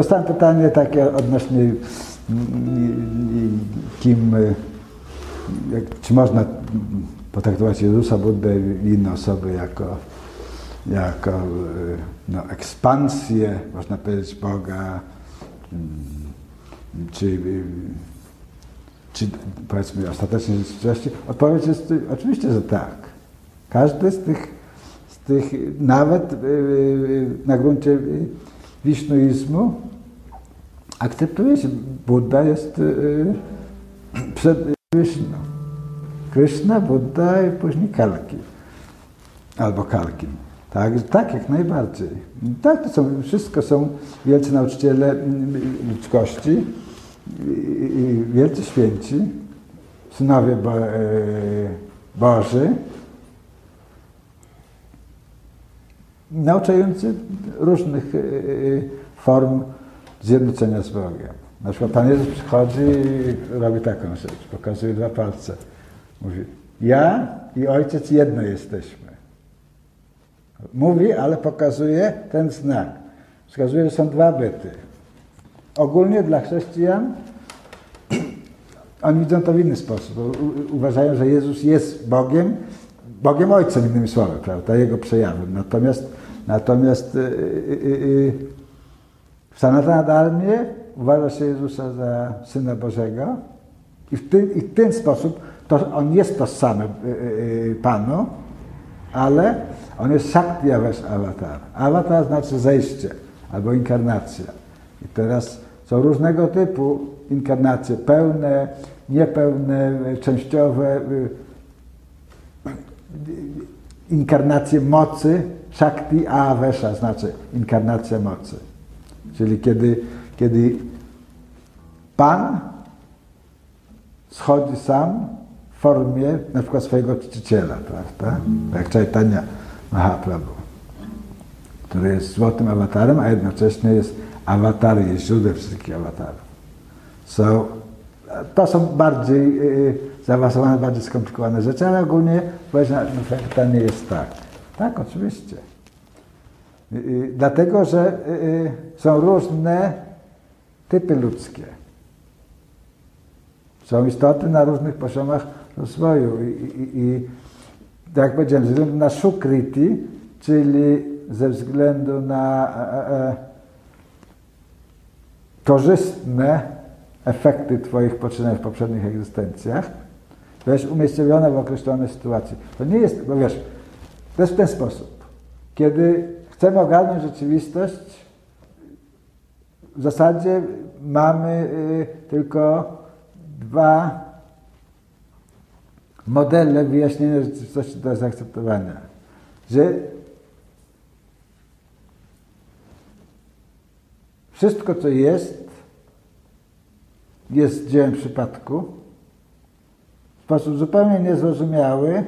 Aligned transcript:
dostałem 0.00 0.24
pytanie 0.24 0.68
takie 0.68 1.14
odnośnie 1.14 1.60
mm, 1.60 1.76
mm, 2.30 3.58
kim, 4.00 4.34
y, 4.34 4.54
jak, 5.72 6.00
czy 6.00 6.14
można 6.14 6.44
potraktować 7.32 7.82
Jezusa, 7.82 8.18
Buddę 8.18 8.56
i 8.84 8.88
inne 8.88 9.12
osoby 9.12 9.52
jako, 9.52 9.96
jako 10.86 11.30
y, 11.30 11.42
no, 12.28 12.50
ekspansję, 12.50 13.60
można 13.74 13.98
powiedzieć, 13.98 14.34
Boga, 14.34 15.00
mm, 15.72 15.88
czy, 17.12 17.26
y, 17.26 17.64
czy 19.12 19.28
powiedzmy 19.68 20.10
ostatecznie 20.10 20.56
rzeczywistości? 20.56 21.10
Odpowiedź 21.28 21.66
jest 21.66 21.92
oczywiście, 22.12 22.52
że 22.52 22.62
tak. 22.62 22.94
Każdy 23.70 24.10
z 24.10 24.18
tych, 24.18 24.54
z 25.08 25.18
tych 25.18 25.44
nawet 25.80 26.34
na 27.46 27.58
gruncie 27.58 27.98
wisznuizmu 28.84 29.89
akceptuje 31.00 31.56
się, 31.56 31.68
Buddha 32.06 32.42
jest 32.42 32.78
yy, 32.78 33.34
przed 34.34 34.58
Krishna. 34.94 35.38
Krishna, 36.30 36.80
Buddha 36.80 37.42
i 37.42 37.50
później 37.50 37.88
Kalki. 37.88 38.36
Albo 39.58 39.84
Kalkin. 39.84 40.28
Tak, 40.70 41.02
tak, 41.02 41.34
jak 41.34 41.48
najbardziej. 41.48 42.08
Tak, 42.62 42.82
to 42.82 42.88
są, 42.88 43.22
wszystko 43.22 43.62
są 43.62 43.88
wielcy 44.26 44.52
nauczyciele 44.52 45.14
ludzkości, 45.88 46.66
wielcy 48.32 48.62
święci, 48.62 49.20
synowie 50.12 50.56
Bo, 50.56 50.78
e, 50.78 50.90
Boży, 52.16 52.70
nauczający 56.30 57.14
różnych 57.58 58.14
e, 58.14 58.18
e, 58.18 58.22
form 59.16 59.62
zjednoczenia 60.22 60.82
z 60.82 60.88
Bogiem. 60.88 61.34
Na 61.60 61.70
przykład 61.70 61.90
Pan 61.90 62.10
Jezus 62.10 62.28
przychodzi 62.28 62.80
i 62.80 63.58
robi 63.58 63.80
taką 63.80 64.16
rzecz, 64.16 64.32
pokazuje 64.50 64.94
dwa 64.94 65.08
palce. 65.08 65.54
Mówi, 66.22 66.44
ja 66.80 67.28
i 67.56 67.66
Ojciec 67.66 68.10
jedno 68.10 68.42
jesteśmy. 68.42 69.10
Mówi, 70.74 71.12
ale 71.12 71.36
pokazuje 71.36 72.12
ten 72.32 72.50
znak. 72.50 72.88
Wskazuje, 73.46 73.84
że 73.84 73.90
są 73.90 74.08
dwa 74.08 74.32
byty. 74.32 74.70
Ogólnie 75.76 76.22
dla 76.22 76.40
chrześcijan 76.40 77.14
oni 79.02 79.20
widzą 79.20 79.42
to 79.42 79.52
w 79.52 79.60
inny 79.60 79.76
sposób. 79.76 80.36
Uważają, 80.72 81.14
że 81.14 81.26
Jezus 81.26 81.62
jest 81.62 82.08
Bogiem, 82.08 82.56
Bogiem 83.22 83.52
Ojcem, 83.52 83.86
innymi 83.86 84.08
słowy, 84.08 84.38
prawda, 84.42 84.76
Jego 84.76 84.98
przejawem. 84.98 85.54
Natomiast, 85.54 86.06
natomiast 86.46 87.14
yy, 87.14 87.76
yy, 87.76 88.32
w 89.60 89.62
Sanatana 89.62 90.02
Dharmie 90.02 90.64
uważa 90.96 91.30
się 91.30 91.44
Jezusa 91.44 91.92
za 91.92 92.32
Syna 92.44 92.76
Bożego 92.76 93.36
i 94.12 94.16
w, 94.16 94.34
i 94.56 94.60
w 94.60 94.74
ten 94.74 94.92
sposób 94.92 95.40
to, 95.68 95.92
on 95.94 96.12
jest 96.12 96.38
tożsamy 96.38 96.88
yy, 97.04 97.74
Panu, 97.82 98.26
ale 99.12 99.54
on 99.98 100.12
jest 100.12 100.30
Shakti 100.30 100.72
Avatar. 100.72 101.60
Avatar 101.74 102.26
znaczy 102.26 102.58
zejście 102.58 103.08
albo 103.52 103.72
inkarnacja. 103.72 104.44
I 105.04 105.08
teraz 105.08 105.60
są 105.84 106.02
różnego 106.02 106.46
typu 106.46 107.00
inkarnacje, 107.30 107.96
pełne, 107.96 108.68
niepełne, 109.08 109.98
częściowe, 110.20 111.00
inkarnacje 114.10 114.80
mocy, 114.80 115.42
Shakti 115.70 116.26
Avesha 116.26 116.94
znaczy 116.94 117.32
inkarnacja 117.54 118.18
mocy. 118.18 118.69
Czyli 119.40 119.58
kiedy, 119.58 120.00
kiedy 120.36 120.76
Pan 122.16 122.60
schodzi 124.30 124.76
sam 124.76 125.28
w 125.72 125.80
formie 125.80 126.38
na 126.54 126.62
przykład 126.62 126.84
swojego 126.84 127.16
czciciela, 127.16 127.76
prawda? 127.76 128.40
Jak 128.74 128.90
Chaitanya 128.90 129.42
Mahaprabhu, 129.92 130.52
który 131.88 132.08
jest 132.08 132.32
złotym 132.32 132.68
awatarem, 132.68 133.20
a 133.20 133.28
jednocześnie 133.28 133.90
jest 133.90 134.14
awatarem, 134.46 135.08
jest 135.12 135.24
źródłem 135.24 135.54
wszystkich 135.54 135.94
awatarów. 135.94 136.40
So, 137.24 137.68
to 138.54 138.66
są 138.66 138.86
bardziej 138.86 139.60
y, 139.60 139.98
zaawansowane, 140.26 140.78
bardziej 140.78 141.02
skomplikowane 141.02 141.62
rzeczy, 141.62 141.86
ale 141.86 142.00
ogólnie 142.00 142.42
powiedziane, 142.72 143.10
no, 143.30 143.36
pytanie 143.48 143.80
jest 143.80 144.08
tak. 144.08 144.26
Tak, 144.76 145.00
oczywiście. 145.00 145.69
Y, 146.92 146.96
y, 146.96 147.32
dlatego, 147.36 147.84
że 147.84 148.18
y, 148.28 148.72
są 148.96 149.20
różne 149.20 149.92
typy 150.88 151.16
ludzkie. 151.16 151.64
Są 153.84 154.06
istoty 154.06 154.48
na 154.48 154.64
różnych 154.64 154.94
poziomach 154.94 155.46
rozwoju. 155.76 156.42
I, 156.42 156.46
i, 156.46 156.98
i 156.98 157.28
tak 158.14 158.24
jak 158.24 158.34
powiedziałem, 158.34 158.66
ze 158.66 158.72
względu 158.72 158.96
na 158.96 159.10
shukriti, 159.10 159.96
czyli 160.40 161.04
ze 161.30 161.48
względu 161.48 162.20
na 162.20 162.74
e, 162.76 163.10
e, 163.10 163.36
korzystne 165.64 166.62
efekty 167.24 167.78
Twoich 167.78 168.16
poczynań 168.16 168.56
w 168.56 168.60
poprzednich 168.60 169.04
egzystencjach, 169.04 169.90
jest 170.66 170.86
umiejscowione 170.86 171.50
w 171.50 171.58
określonej 171.58 172.08
sytuacji. 172.08 172.56
To 172.78 172.84
nie 172.84 172.98
jest, 172.98 173.24
bo 173.26 173.36
wiesz, 173.36 173.60
to 174.36 174.42
jest 174.42 174.52
w 174.52 174.56
ten 174.56 174.68
sposób. 174.68 175.24
Kiedy 175.74 176.28
chcemy 176.60 176.80
ogarnąć 176.80 177.22
rzeczywistość, 177.22 178.24
w 179.96 180.02
zasadzie 180.02 180.62
mamy 181.02 181.50
y, 181.50 182.06
tylko 182.30 182.92
dwa 183.60 184.24
modele 186.26 186.84
wyjaśnienia 186.84 187.42
rzeczywistości 187.42 187.96
do 187.96 188.16
zaakceptowania. 188.16 188.96
Że 189.70 189.92
wszystko, 194.52 194.94
co 194.94 195.08
jest, 195.08 195.70
jest 197.50 197.88
dziełem 197.88 198.12
przypadku 198.12 198.84
w 200.40 200.44
sposób 200.44 200.76
zupełnie 200.76 201.20
niezrozumiały 201.20 202.24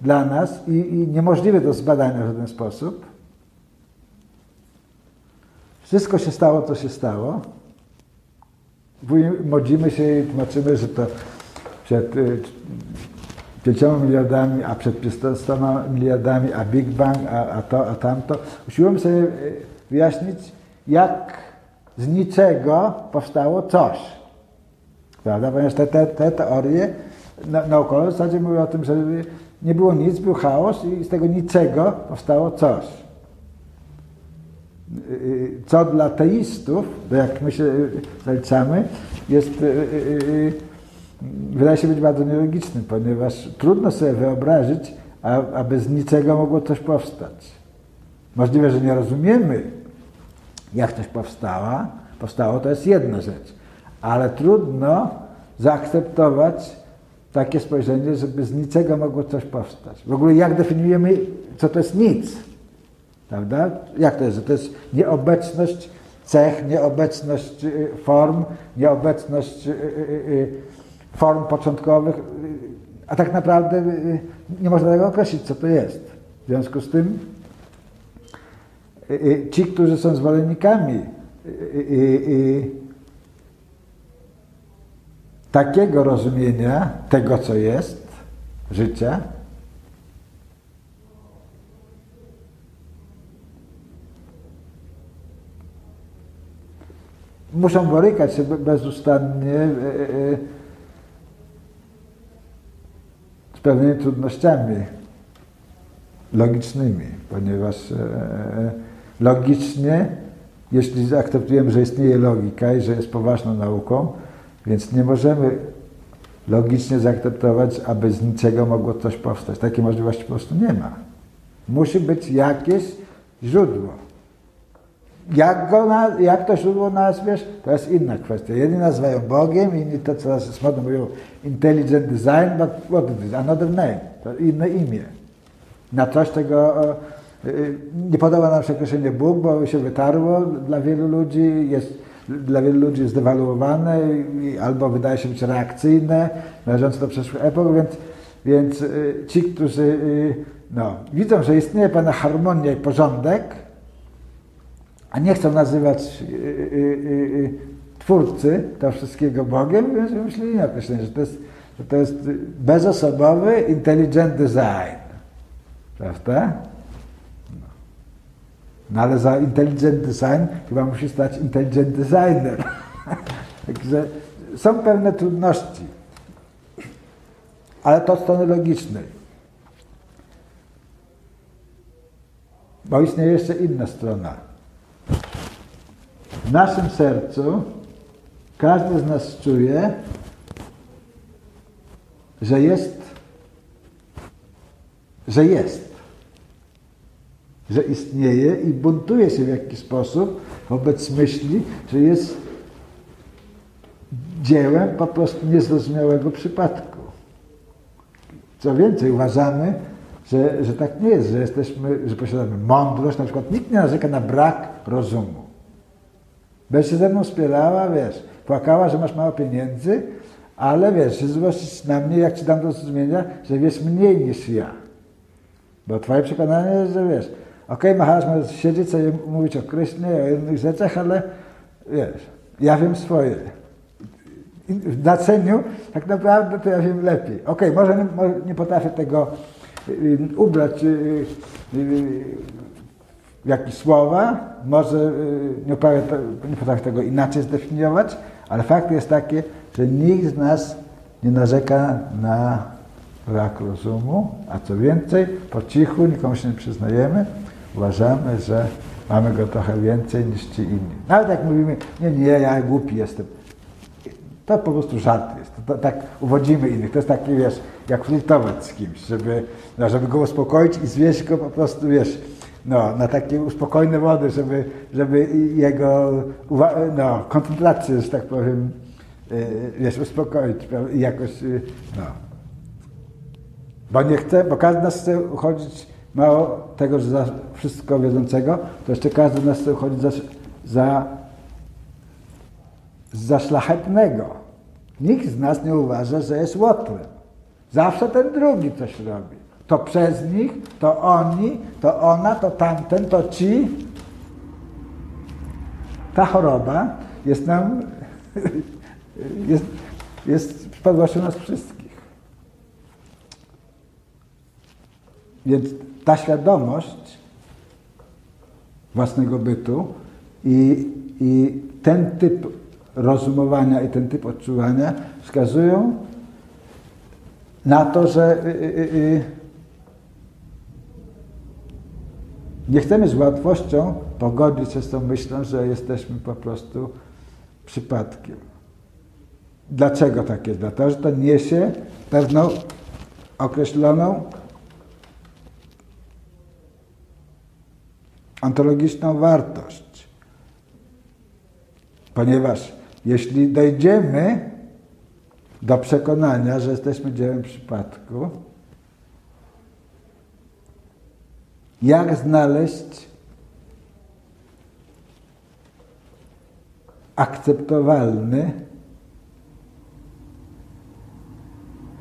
dla 0.00 0.24
nas 0.24 0.68
i, 0.68 0.72
i 0.72 1.08
niemożliwe 1.08 1.60
do 1.60 1.72
zbadania 1.72 2.24
w 2.24 2.26
żaden 2.26 2.48
sposób. 2.48 3.15
Wszystko 5.86 6.18
się 6.18 6.30
stało, 6.30 6.62
co 6.62 6.74
się 6.74 6.88
stało. 6.88 7.40
Modzimy 9.44 9.90
się 9.90 10.20
i 10.20 10.22
tłumaczymy, 10.22 10.76
że 10.76 10.88
to 10.88 11.06
przed 11.84 12.16
y, 12.16 12.42
pięcioma 13.64 13.98
miliardami, 13.98 14.64
a 14.64 14.74
przed 14.74 15.00
500 15.00 15.48
miliardami, 15.90 16.52
a 16.52 16.64
Big 16.64 16.88
Bang, 16.88 17.18
a, 17.30 17.50
a 17.50 17.62
to, 17.62 17.88
a 17.90 17.94
tamto. 17.94 18.38
Usiłujemy 18.68 19.00
sobie 19.00 19.14
y, 19.14 19.62
wyjaśnić, 19.90 20.52
jak 20.88 21.38
z 21.98 22.08
niczego 22.08 22.94
powstało 23.12 23.62
coś. 23.62 23.98
Prawda? 25.24 25.50
Ponieważ 25.50 25.74
te, 25.74 25.86
te, 25.86 26.06
te 26.06 26.30
teorie 26.30 26.94
naukowe 27.68 28.08
w 28.08 28.12
zasadzie 28.12 28.40
mówią 28.40 28.62
o 28.62 28.66
tym, 28.66 28.84
że 28.84 28.96
nie 29.62 29.74
było 29.74 29.94
nic, 29.94 30.18
był 30.18 30.34
chaos 30.34 30.84
i 30.84 31.04
z 31.04 31.08
tego 31.08 31.26
niczego 31.26 31.92
powstało 32.08 32.50
coś. 32.50 33.05
Co 35.66 35.84
dla 35.84 36.10
teistów, 36.10 36.86
bo 37.10 37.16
jak 37.16 37.42
my 37.42 37.52
się 37.52 37.64
zaliczamy, 38.24 38.84
jest, 39.28 39.50
wydaje 41.50 41.76
się 41.76 41.88
być 41.88 42.00
bardzo 42.00 42.24
nielogicznym, 42.24 42.84
ponieważ 42.84 43.48
trudno 43.58 43.90
sobie 43.90 44.12
wyobrazić, 44.12 44.94
aby 45.54 45.80
z 45.80 45.88
niczego 45.88 46.36
mogło 46.36 46.60
coś 46.60 46.80
powstać. 46.80 47.52
Możliwe, 48.36 48.70
że 48.70 48.80
nie 48.80 48.94
rozumiemy, 48.94 49.62
jak 50.74 50.92
coś 50.92 51.06
powstała, 51.06 51.88
powstało, 52.18 52.60
to 52.60 52.70
jest 52.70 52.86
jedna 52.86 53.20
rzecz, 53.20 53.54
ale 54.00 54.30
trudno 54.30 55.10
zaakceptować 55.58 56.76
takie 57.32 57.60
spojrzenie, 57.60 58.14
żeby 58.16 58.44
z 58.44 58.54
niczego 58.54 58.96
mogło 58.96 59.24
coś 59.24 59.44
powstać. 59.44 60.02
W 60.06 60.12
ogóle 60.12 60.34
jak 60.34 60.56
definiujemy, 60.56 61.18
co 61.56 61.68
to 61.68 61.78
jest 61.78 61.94
nic? 61.94 62.36
Prawda? 63.28 63.70
Jak 63.98 64.16
to 64.16 64.24
jest? 64.24 64.46
To 64.46 64.52
jest 64.52 64.74
nieobecność 64.92 65.90
cech, 66.24 66.68
nieobecność 66.68 67.64
y, 67.64 67.88
form, 68.04 68.44
nieobecność 68.76 69.66
y, 69.68 69.70
y, 69.70 70.52
form 71.16 71.44
początkowych, 71.44 72.16
a 73.06 73.16
tak 73.16 73.32
naprawdę 73.32 73.82
nie 74.60 74.70
można 74.70 74.90
tego 74.90 75.06
określić, 75.06 75.42
co 75.42 75.54
to 75.54 75.66
jest. 75.66 76.10
W 76.44 76.46
związku 76.46 76.80
z 76.80 76.90
tym 76.90 77.18
ci, 79.50 79.64
którzy 79.64 79.98
są 79.98 80.14
zwolennikami 80.14 81.00
takiego 85.52 86.04
rozumienia 86.04 86.90
tego, 87.08 87.38
co 87.38 87.54
jest, 87.54 88.06
życia, 88.70 89.20
muszą 97.56 97.86
borykać 97.86 98.34
się 98.34 98.44
bezustannie 98.44 99.68
z 103.54 103.60
pewnymi 103.60 104.00
trudnościami 104.02 104.76
logicznymi, 106.32 107.06
ponieważ 107.30 107.94
logicznie, 109.20 110.06
jeśli 110.72 111.06
zaakceptujemy, 111.06 111.70
że 111.70 111.82
istnieje 111.82 112.18
logika 112.18 112.72
i 112.72 112.80
że 112.80 112.92
jest 112.92 113.12
poważną 113.12 113.54
nauką, 113.54 114.12
więc 114.66 114.92
nie 114.92 115.04
możemy 115.04 115.58
logicznie 116.48 116.98
zaakceptować, 116.98 117.80
aby 117.86 118.12
z 118.12 118.22
niczego 118.22 118.66
mogło 118.66 118.94
coś 118.94 119.16
powstać. 119.16 119.58
Takiej 119.58 119.84
możliwości 119.84 120.22
po 120.22 120.28
prostu 120.28 120.54
nie 120.54 120.72
ma. 120.72 120.90
Musi 121.68 122.00
być 122.00 122.30
jakieś 122.30 122.84
źródło. 123.42 123.88
Jak, 125.34 125.70
go 125.70 125.86
na, 125.86 126.20
jak 126.20 126.46
to 126.46 126.56
źródło 126.56 126.90
nazwiesz, 126.90 127.46
to 127.64 127.72
jest 127.72 127.90
inna 127.90 128.18
kwestia. 128.18 128.54
Jedni 128.54 128.78
nazywają 128.78 129.20
Bogiem, 129.20 129.76
inni 129.76 129.98
to, 129.98 130.14
co 130.14 130.22
teraz 130.22 130.62
modno 130.62 130.82
mówią, 130.82 131.06
intelligent 131.44 132.06
design, 132.06 132.58
but 132.58 132.70
what 132.88 133.26
is? 133.26 133.34
Another 133.34 133.70
name. 133.70 133.98
To 134.24 134.36
inne 134.36 134.68
imię. 134.68 135.02
Na 135.92 136.06
coś, 136.06 136.30
czego 136.30 136.84
y, 137.44 137.78
nie 138.10 138.18
podoba 138.18 138.50
nam 138.50 138.62
się 138.62 138.72
określenie 138.72 139.10
Bóg, 139.10 139.38
bo 139.38 139.66
się 139.66 139.78
wytarło 139.78 140.40
dla 140.40 140.80
wielu 140.80 141.08
ludzi, 141.08 141.70
jest 141.70 141.98
dla 142.28 142.62
wielu 142.62 142.80
ludzi 142.80 143.02
jest 143.02 143.16
albo 144.60 144.88
wydaje 144.88 145.18
się 145.18 145.28
być 145.28 145.42
reakcyjne, 145.42 146.28
należące 146.66 147.00
do 147.00 147.08
przeszłych 147.08 147.44
epok, 147.44 147.74
więc, 147.74 147.90
więc 148.44 148.82
y, 148.82 149.24
ci, 149.26 149.42
którzy 149.42 149.82
y, 149.82 150.34
no, 150.70 150.96
widzą, 151.12 151.42
że 151.42 151.56
istnieje 151.56 151.88
pewna 151.88 152.12
harmonia 152.12 152.72
i 152.72 152.76
porządek, 152.76 153.42
a 155.10 155.18
nie 155.18 155.34
chcą 155.34 155.52
nazywać 155.52 156.22
y, 156.22 157.54
twórcy 157.98 158.64
to 158.78 158.92
wszystkiego 158.92 159.44
Bogiem, 159.44 159.94
więc 159.94 160.12
wymyślili 160.12 160.60
określenie, 160.60 161.04
że 161.04 161.10
to 161.10 161.20
jest, 161.20 161.38
że 161.78 161.84
to 161.84 161.96
jest 161.96 162.14
bezosobowy 162.58 163.60
intelligent 163.60 164.34
design. 164.34 164.96
Prawda? 165.98 166.52
No 168.90 169.00
ale 169.02 169.18
za 169.18 169.38
intelligent 169.38 170.06
design 170.06 170.46
chyba 170.68 170.84
musi 170.84 171.08
stać 171.08 171.38
intelligent 171.38 171.88
designer. 171.88 172.64
Także 173.66 174.04
są 174.56 174.78
pewne 174.78 175.12
trudności, 175.12 175.86
ale 177.82 178.00
to 178.00 178.12
od 178.12 178.20
strony 178.20 178.46
logicznej. 178.46 179.16
Bo 182.84 183.00
istnieje 183.00 183.32
jeszcze 183.32 183.54
inna 183.54 183.86
strona. 183.86 184.45
W 186.46 186.52
naszym 186.52 186.90
sercu 186.90 187.62
każdy 188.58 188.98
z 188.98 189.06
nas 189.06 189.38
czuje, 189.40 189.92
że 192.42 192.60
jest, 192.60 193.02
że 195.28 195.44
jest 195.44 195.86
że 197.70 197.82
istnieje 197.82 198.60
i 198.60 198.66
buntuje 198.66 199.30
się 199.30 199.44
w 199.44 199.48
jakiś 199.48 199.78
sposób 199.78 200.40
wobec 200.68 201.10
myśli, 201.10 201.62
że 201.92 201.98
jest 201.98 202.36
dziełem 204.42 204.96
po 204.96 205.06
prostu 205.06 205.46
niezrozumiałego 205.46 206.30
przypadku. 206.30 206.98
Co 208.58 208.74
więcej, 208.74 209.10
uważamy, 209.10 209.74
że, 210.26 210.64
że 210.64 210.72
tak 210.72 211.00
nie 211.00 211.08
jest, 211.08 211.30
że 211.30 211.38
jesteśmy, 211.38 212.08
że 212.08 212.16
posiadamy 212.16 212.58
mądrość, 212.58 213.18
na 213.18 213.24
przykład 213.24 213.50
nikt 213.50 213.70
nie 213.70 213.78
narzeka 213.78 214.08
na 214.08 214.20
brak 214.20 214.68
rozumu. 214.86 215.45
Bez 216.70 216.90
się 216.90 216.96
ze 216.96 217.08
mną 217.08 217.24
spierała, 217.24 217.88
wiesz, 217.88 218.22
płakała, 218.46 218.88
że 218.88 218.98
masz 218.98 219.14
mało 219.14 219.32
pieniędzy, 219.32 220.02
ale 220.56 220.92
wiesz, 220.92 221.18
się 221.20 221.28
złościć 221.28 221.84
na 221.84 222.00
mnie, 222.00 222.18
jak 222.18 222.34
ci 222.34 222.44
dam 222.44 222.60
do 222.60 222.72
zrozumienia, 222.72 223.24
że 223.44 223.58
wiesz 223.58 223.84
mniej 223.84 224.24
niż 224.24 224.48
ja. 224.48 224.70
Bo 225.86 226.00
twoje 226.00 226.22
przekonanie 226.22 226.80
jest, 226.80 226.92
że 226.92 227.08
wiesz, 227.08 227.30
Okej, 227.68 227.90
okay, 227.90 227.94
Maharaj 227.94 228.36
może 228.36 228.52
siedzieć 228.52 228.90
sobie 228.90 229.12
mówić 229.26 229.56
o 229.56 229.62
Krysznie, 229.62 230.06
o 230.06 230.28
innych 230.28 230.58
rzeczach, 230.58 230.98
ale 230.98 231.22
wiesz, 231.90 232.26
ja 232.60 232.76
wiem 232.76 232.96
swoje. 232.96 233.36
W 234.68 234.94
znaczeniu 235.02 235.62
tak 235.92 236.06
naprawdę 236.06 236.58
to 236.58 236.68
ja 236.70 236.78
wiem 236.78 237.04
lepiej. 237.04 237.44
Okej, 237.44 237.70
okay, 237.70 237.72
może, 237.72 238.06
może 238.16 238.34
nie 238.46 238.54
potrafię 238.54 238.90
tego 238.90 239.30
y, 239.88 240.18
ubrać 240.36 240.84
y, 240.84 241.24
y, 241.74 242.24
jakieś 243.46 243.74
słowa, 243.74 244.38
może 244.66 245.12
nie, 245.66 245.76
to, 245.76 245.88
nie 246.50 246.56
potrafię 246.56 246.82
tego 246.82 247.02
inaczej 247.02 247.42
zdefiniować, 247.42 248.16
ale 248.48 248.62
fakt 248.62 248.90
jest 248.90 249.08
taki, 249.08 249.36
że 249.78 249.86
nikt 249.86 250.26
z 250.26 250.36
nas 250.36 250.76
nie 251.22 251.30
narzeka 251.30 251.98
na 252.22 252.62
brak 253.28 253.60
rozumu, 253.60 254.34
a 254.48 254.58
co 254.58 254.76
więcej, 254.76 255.26
po 255.50 255.62
cichu, 255.62 256.06
nikomu 256.06 256.36
się 256.36 256.48
nie 256.48 256.54
przyznajemy, 256.54 257.26
uważamy, 257.76 258.40
że 258.40 258.66
mamy 259.10 259.32
go 259.32 259.46
trochę 259.46 259.80
więcej 259.80 260.24
niż 260.24 260.44
ci 260.44 260.62
inni. 260.62 260.96
Nawet 261.08 261.28
jak 261.28 261.44
mówimy, 261.44 261.76
nie, 262.00 262.10
nie, 262.10 262.26
ja 262.26 262.62
głupi 262.62 262.96
jestem. 262.96 263.26
To 264.46 264.58
po 264.58 264.72
prostu 264.72 264.98
żart 264.98 265.38
jest. 265.38 265.56
To, 265.56 265.74
to, 265.74 265.78
tak 265.78 265.96
uwodzimy 266.20 266.68
innych. 266.68 266.90
To 266.90 266.98
jest 266.98 267.08
taki, 267.08 267.34
wiesz, 267.34 267.60
jak 267.88 268.04
flirtować 268.04 268.64
z 268.64 268.74
kimś, 268.74 268.98
żeby, 268.98 269.42
no, 269.78 269.88
żeby 269.88 270.08
go 270.08 270.18
uspokoić 270.18 270.78
i 270.84 270.86
zwieść 270.86 271.24
go 271.24 271.38
po 271.38 271.50
prostu, 271.50 271.88
wiesz, 271.88 272.18
no, 272.66 272.96
na 272.96 273.08
takie 273.08 273.50
spokojne 273.50 273.98
wody, 273.98 274.30
żeby, 274.30 274.64
żeby 274.94 275.28
jego 275.54 276.12
no, 276.96 277.24
koncentrację, 277.28 278.00
że 278.00 278.10
tak 278.10 278.22
powiem, 278.22 278.70
y, 279.32 279.72
wiesz, 279.78 279.98
uspokoić 279.98 280.68
jakoś, 280.94 281.42
y, 281.42 281.62
no. 281.96 282.02
Bo 283.90 284.02
nie 284.02 284.16
chce, 284.16 284.44
bo 284.44 284.56
każdy 284.56 284.82
nas 284.82 285.00
chce 285.00 285.20
uchodzić 285.20 285.86
Mało 286.16 286.68
tego, 286.76 286.98
że 286.98 287.10
za 287.10 287.24
wszystko 287.54 287.98
wiedzącego, 287.98 288.58
to 288.86 288.92
jeszcze 288.92 289.10
każdy 289.10 289.46
nas 289.46 289.60
chce 289.60 289.72
uchodzić 289.72 290.00
za, 290.00 290.10
za, 290.64 291.06
za 293.12 293.38
szlachetnego. 293.38 294.24
Nikt 295.00 295.28
z 295.28 295.38
nas 295.38 295.64
nie 295.64 295.76
uważa, 295.76 296.20
że 296.20 296.36
jest 296.36 296.56
łotrem. 296.56 296.98
Zawsze 297.72 298.08
ten 298.08 298.32
drugi 298.32 298.72
coś 298.72 299.00
robi. 299.00 299.36
To 299.66 299.78
przez 299.78 300.32
nich, 300.32 300.52
to 300.78 301.00
oni, 301.00 301.60
to 301.80 302.00
ona, 302.00 302.34
to 302.34 302.50
tamten, 302.50 303.08
to 303.08 303.28
ci. 303.28 303.68
Ta 306.14 306.26
choroba 306.26 306.96
jest 307.26 307.46
nam, 307.46 307.82
jest, 309.48 309.64
jest 310.26 310.70
przypadłością 310.70 311.22
nas 311.22 311.36
wszystkich. 311.36 311.96
Więc 315.46 315.64
ta 316.04 316.16
świadomość 316.16 317.18
własnego 318.94 319.38
bytu 319.38 319.86
i, 320.44 320.88
i 321.20 321.62
ten 321.82 322.10
typ 322.18 322.46
rozumowania 322.96 323.82
i 323.82 323.88
ten 323.88 324.08
typ 324.08 324.26
odczuwania 324.26 324.92
wskazują 325.22 325.96
na 327.66 327.84
to, 327.84 328.06
że 328.06 328.44
y, 328.44 328.48
y, 328.48 328.94
y, 328.94 329.24
nie 332.68 332.80
chcemy 332.80 333.08
z 333.08 333.14
łatwością 333.14 333.94
pogodzić 334.18 334.72
się 334.72 334.82
z 334.82 334.90
tą 334.90 335.00
myślą, 335.00 335.44
że 335.44 335.66
jesteśmy 335.66 336.16
po 336.16 336.34
prostu 336.34 336.90
przypadkiem. 337.66 338.36
Dlaczego 339.70 340.22
tak 340.22 340.46
jest? 340.46 340.60
Dlatego, 340.60 340.90
że 340.90 340.96
to 340.96 341.10
niesie 341.10 341.72
pewną 342.10 342.48
określoną 343.38 344.22
ontologiczną 348.42 349.18
wartość. 349.18 350.08
Ponieważ 352.14 352.72
jeśli 353.06 353.52
dojdziemy 353.52 354.50
do 355.62 355.78
przekonania, 355.78 356.60
że 356.60 356.70
jesteśmy 356.70 357.12
dziełem 357.12 357.42
przypadku, 357.42 358.30
jak 361.82 362.16
znaleźć 362.16 363.08
akceptowalny, 367.16 368.52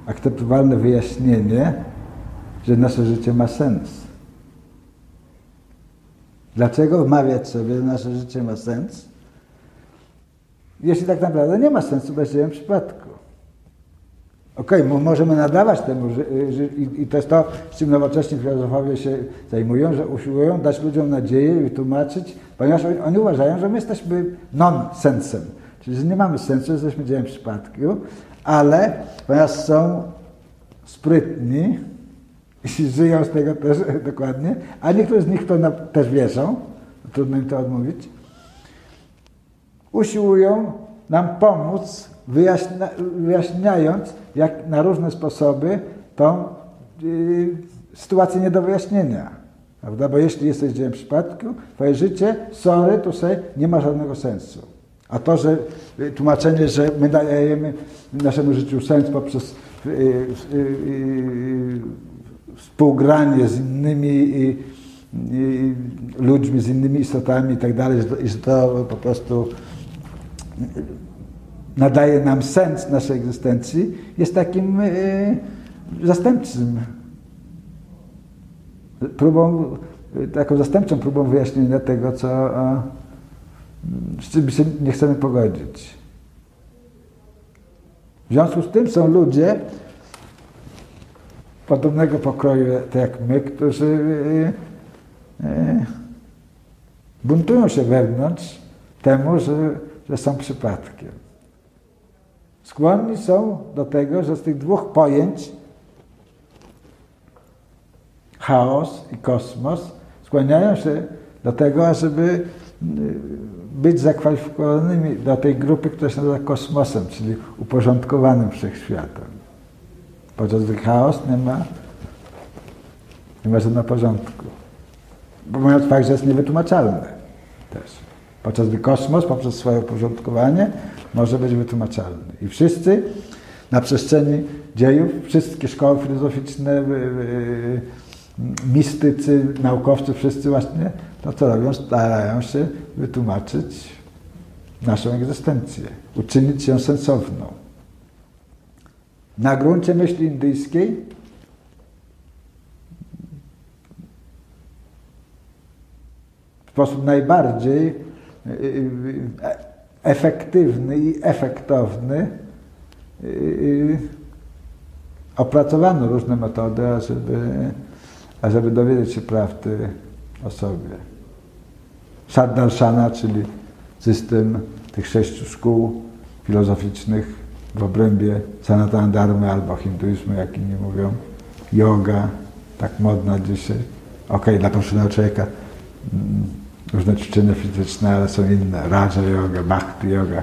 akceptowalne 0.05 0.77
wyjaśnienie, 0.77 1.83
że 2.63 2.77
nasze 2.77 3.05
życie 3.05 3.33
ma 3.33 3.47
sens. 3.47 3.89
Dlaczego 6.55 7.05
wmawiać 7.05 7.47
sobie, 7.47 7.75
że 7.75 7.83
nasze 7.83 8.15
życie 8.15 8.43
ma 8.43 8.55
sens, 8.55 9.05
jeśli 10.79 11.07
tak 11.07 11.21
naprawdę 11.21 11.59
nie 11.59 11.69
ma 11.69 11.81
sensu 11.81 12.11
w 12.11 12.15
właściwym 12.15 12.49
przypadku? 12.49 13.04
Okej, 14.55 14.81
okay, 14.81 14.99
możemy 14.99 15.35
nadawać 15.35 15.81
temu, 15.81 16.09
że, 16.09 16.51
że, 16.53 16.65
i 16.97 17.07
to 17.07 17.17
jest 17.17 17.29
to, 17.29 17.47
z 17.71 17.77
czym 17.77 17.89
nowocześni 17.89 18.37
filozofowie 18.37 18.97
się 18.97 19.17
zajmują, 19.51 19.93
że 19.93 20.07
usiłują 20.07 20.61
dać 20.61 20.83
ludziom 20.83 21.09
nadzieję 21.09 21.67
i 21.67 21.71
tłumaczyć, 21.71 22.35
Ponieważ 22.57 22.81
oni 23.05 23.19
uważają, 23.19 23.59
że 23.59 23.69
my 23.69 23.75
jesteśmy 23.75 24.25
non-sensem, 24.53 25.41
czyli 25.81 25.97
że 25.97 26.03
nie 26.03 26.15
mamy 26.15 26.39
sensu, 26.39 26.71
jesteśmy 26.71 27.05
dziełem 27.05 27.23
przypadku, 27.23 27.81
ale 28.43 28.93
ponieważ 29.27 29.51
są 29.51 30.03
sprytni 30.85 31.79
i 32.79 32.87
żyją 32.87 33.23
z 33.23 33.29
tego 33.29 33.55
też 33.55 33.77
dokładnie, 34.11 34.55
a 34.81 34.91
niektórzy 34.91 35.21
z 35.21 35.27
nich 35.27 35.47
to 35.47 35.55
też 35.91 36.09
wierzą, 36.09 36.55
trudno 37.13 37.37
im 37.37 37.49
to 37.49 37.57
odmówić, 37.57 38.09
usiłują 39.91 40.71
nam 41.09 41.27
pomóc, 41.39 42.09
wyjaśnia, 42.27 42.89
wyjaśniając 43.17 44.13
jak 44.35 44.67
na 44.67 44.81
różne 44.81 45.11
sposoby 45.11 45.79
tą 46.15 46.43
y, 47.03 47.57
sytuację 47.93 48.41
nie 48.41 48.51
do 48.51 48.61
wyjaśnienia. 48.61 49.29
Prawda? 49.81 50.09
Bo 50.09 50.17
jeśli 50.17 50.47
jesteś 50.47 50.73
dziełem 50.73 50.91
przypadku, 50.91 51.45
twoje 51.75 51.95
życie, 51.95 52.35
sorry, 52.51 53.13
sobie 53.13 53.39
nie 53.57 53.67
ma 53.67 53.81
żadnego 53.81 54.15
sensu. 54.15 54.61
A 55.09 55.19
to, 55.19 55.37
że 55.37 55.57
y, 55.99 56.11
tłumaczenie, 56.11 56.67
że 56.67 56.91
my 56.99 57.09
dajemy 57.09 57.73
naszemu 58.13 58.53
życiu 58.53 58.81
sens 58.81 59.09
poprzez 59.09 59.55
y, 59.85 59.89
y, 59.89 60.57
y 60.57 61.81
współgranie 62.55 63.47
z 63.47 63.59
innymi 63.59 64.57
ludźmi, 66.19 66.61
z 66.61 66.67
innymi 66.67 66.99
istotami 66.99 67.53
i 67.53 67.57
tak 67.57 67.73
dalej, 67.73 68.01
że 68.23 68.37
to 68.37 68.85
po 68.89 68.95
prostu 68.95 69.47
nadaje 71.77 72.25
nam 72.25 72.43
sens 72.43 72.89
naszej 72.89 73.17
egzystencji, 73.17 73.97
jest 74.17 74.35
takim 74.35 74.81
zastępczym 76.03 76.79
próbą, 79.17 79.77
taką 80.33 80.57
zastępczą 80.57 80.99
próbą 80.99 81.23
wyjaśnienia 81.23 81.79
tego, 81.79 82.11
co, 82.11 82.49
z 84.21 84.29
czym 84.29 84.49
się 84.49 84.65
nie 84.81 84.91
chcemy 84.91 85.15
pogodzić. 85.15 85.95
W 88.29 88.33
związku 88.33 88.61
z 88.61 88.71
tym 88.71 88.87
są 88.87 89.07
ludzie 89.07 89.59
podobnego 91.67 92.19
pokroju 92.19 92.65
tak 92.91 93.01
jak 93.01 93.27
my, 93.27 93.41
którzy 93.41 93.99
e, 95.43 95.47
e, 95.47 95.85
buntują 97.23 97.67
się 97.67 97.83
wewnątrz 97.83 98.61
temu, 99.01 99.39
że, 99.39 99.79
że 100.09 100.17
są 100.17 100.35
przypadkiem. 100.35 101.24
Skłonni 102.65 103.17
są 103.17 103.57
do 103.75 103.85
tego, 103.85 104.23
że 104.23 104.35
z 104.35 104.41
tych 104.41 104.57
dwóch 104.57 104.91
pojęć 104.91 105.51
chaos 108.39 109.05
i 109.13 109.17
kosmos 109.17 109.91
skłaniają 110.23 110.75
się 110.75 111.03
do 111.43 111.53
tego, 111.53 111.93
żeby 111.93 112.21
y, 112.21 112.45
być 113.71 113.99
zakwalifikowanymi 113.99 115.15
do 115.15 115.37
tej 115.37 115.55
grupy, 115.55 115.89
która 115.89 116.09
się 116.09 116.17
nazywa 116.17 116.39
kosmosem, 116.39 117.07
czyli 117.09 117.35
uporządkowanym 117.57 118.51
wszechświatem. 118.51 119.25
Podczas 120.37 120.63
gdy 120.63 120.75
chaos 120.75 121.19
nie 121.29 121.37
ma, 121.37 121.57
nie 123.45 123.51
ma 123.51 123.59
żadnego 123.59 123.87
porządku. 123.87 124.45
Pomijając 125.53 125.85
fakt, 125.85 126.05
że 126.05 126.11
jest 126.11 126.25
niewytłumaczalny 126.25 127.07
też. 127.69 127.91
Podczas 128.43 128.67
gdy 128.67 128.77
kosmos 128.77 129.25
poprzez 129.25 129.55
swoje 129.55 129.79
uporządkowanie 129.79 130.71
może 131.15 131.39
być 131.39 131.55
wytłumaczalny. 131.55 132.23
I 132.41 132.47
wszyscy 132.47 133.03
na 133.71 133.81
przestrzeni 133.81 134.43
dziejów, 134.75 135.11
wszystkie 135.25 135.67
szkoły 135.67 135.99
filozoficzne, 136.03 136.83
mistycy, 138.73 139.47
naukowcy, 139.63 140.13
wszyscy 140.13 140.49
właśnie 140.49 140.91
to 141.21 141.33
co 141.33 141.47
robią, 141.47 141.73
starają 141.73 142.41
się 142.41 142.67
wytłumaczyć 142.97 143.89
naszą 144.81 145.11
egzystencję, 145.11 145.83
uczynić 146.15 146.67
ją 146.67 146.79
sensowną. 146.79 147.53
Na 149.37 149.55
gruncie 149.55 149.95
myśli 149.95 150.25
indyjskiej 150.25 151.05
w 156.65 156.69
sposób 156.69 157.05
najbardziej 157.05 157.87
y, 157.87 158.51
y, 158.51 159.64
efektywny 160.05 160.97
i 160.97 161.19
efektowny 161.21 162.27
y, 163.23 163.97
opracowano 165.37 166.07
różne 166.07 166.35
metody, 166.35 166.87
ażeby 166.87 167.71
ażeby 168.41 168.71
dowiedzieć 168.71 169.13
się 169.13 169.21
prawdy 169.21 169.89
o 170.43 170.49
sobie. 170.49 170.95
Saddarshana, 172.27 173.11
czyli 173.11 173.43
system 173.99 174.59
tych 174.91 175.07
sześciu 175.07 175.45
szkół 175.45 176.01
filozoficznych 176.43 177.35
w 177.75 177.83
obrębie 177.83 178.41
Sanatana 178.61 179.07
Dharmy 179.07 179.51
albo 179.51 179.75
hinduizmu, 179.75 180.33
jak 180.33 180.57
inni 180.57 180.75
mówią, 180.81 181.13
yoga, 181.73 182.27
tak 182.77 182.99
modna 182.99 183.39
dzisiaj. 183.39 183.77
Okej, 184.29 184.37
okay, 184.37 184.59
dla 184.59 184.69
poszczególnego 184.69 185.13
człowieka 185.13 185.45
mm, 186.13 186.64
różne 186.95 187.15
ćwiczenia 187.15 187.53
fizyczne, 187.53 188.15
ale 188.15 188.29
są 188.29 188.51
inne. 188.51 188.89
Raja 188.89 189.21
yoga, 189.21 189.63
bhakti 189.63 190.09
yoga, 190.09 190.41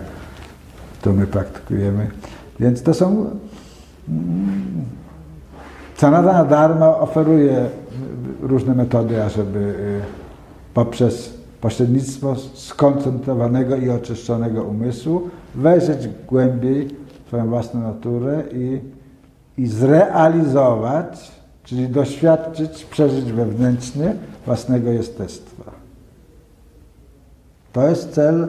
to 1.02 1.12
my 1.12 1.26
praktykujemy. 1.26 2.10
Więc 2.60 2.82
to 2.82 2.94
są 2.94 3.30
mm, 4.08 4.84
Sanatana 5.96 6.44
Dharma 6.44 6.98
oferuje 6.98 7.66
różne 8.40 8.74
metody, 8.74 9.22
ażeby 9.22 9.58
y, 9.58 10.00
poprzez 10.74 11.34
pośrednictwo 11.60 12.36
skoncentrowanego 12.54 13.76
i 13.76 13.90
oczyszczonego 13.90 14.62
umysłu 14.62 15.30
wejrzeć 15.54 16.08
głębiej 16.28 16.88
w 17.24 17.26
swoją 17.26 17.48
własną 17.48 17.80
naturę 17.80 18.42
i, 18.52 18.80
i 19.58 19.66
zrealizować, 19.66 21.32
czyli 21.64 21.88
doświadczyć, 21.88 22.84
przeżyć 22.84 23.32
wewnętrznie 23.32 24.14
własnego 24.46 24.90
jestestwa. 24.90 25.81
To 27.72 27.88
jest 27.88 28.10
cel 28.10 28.48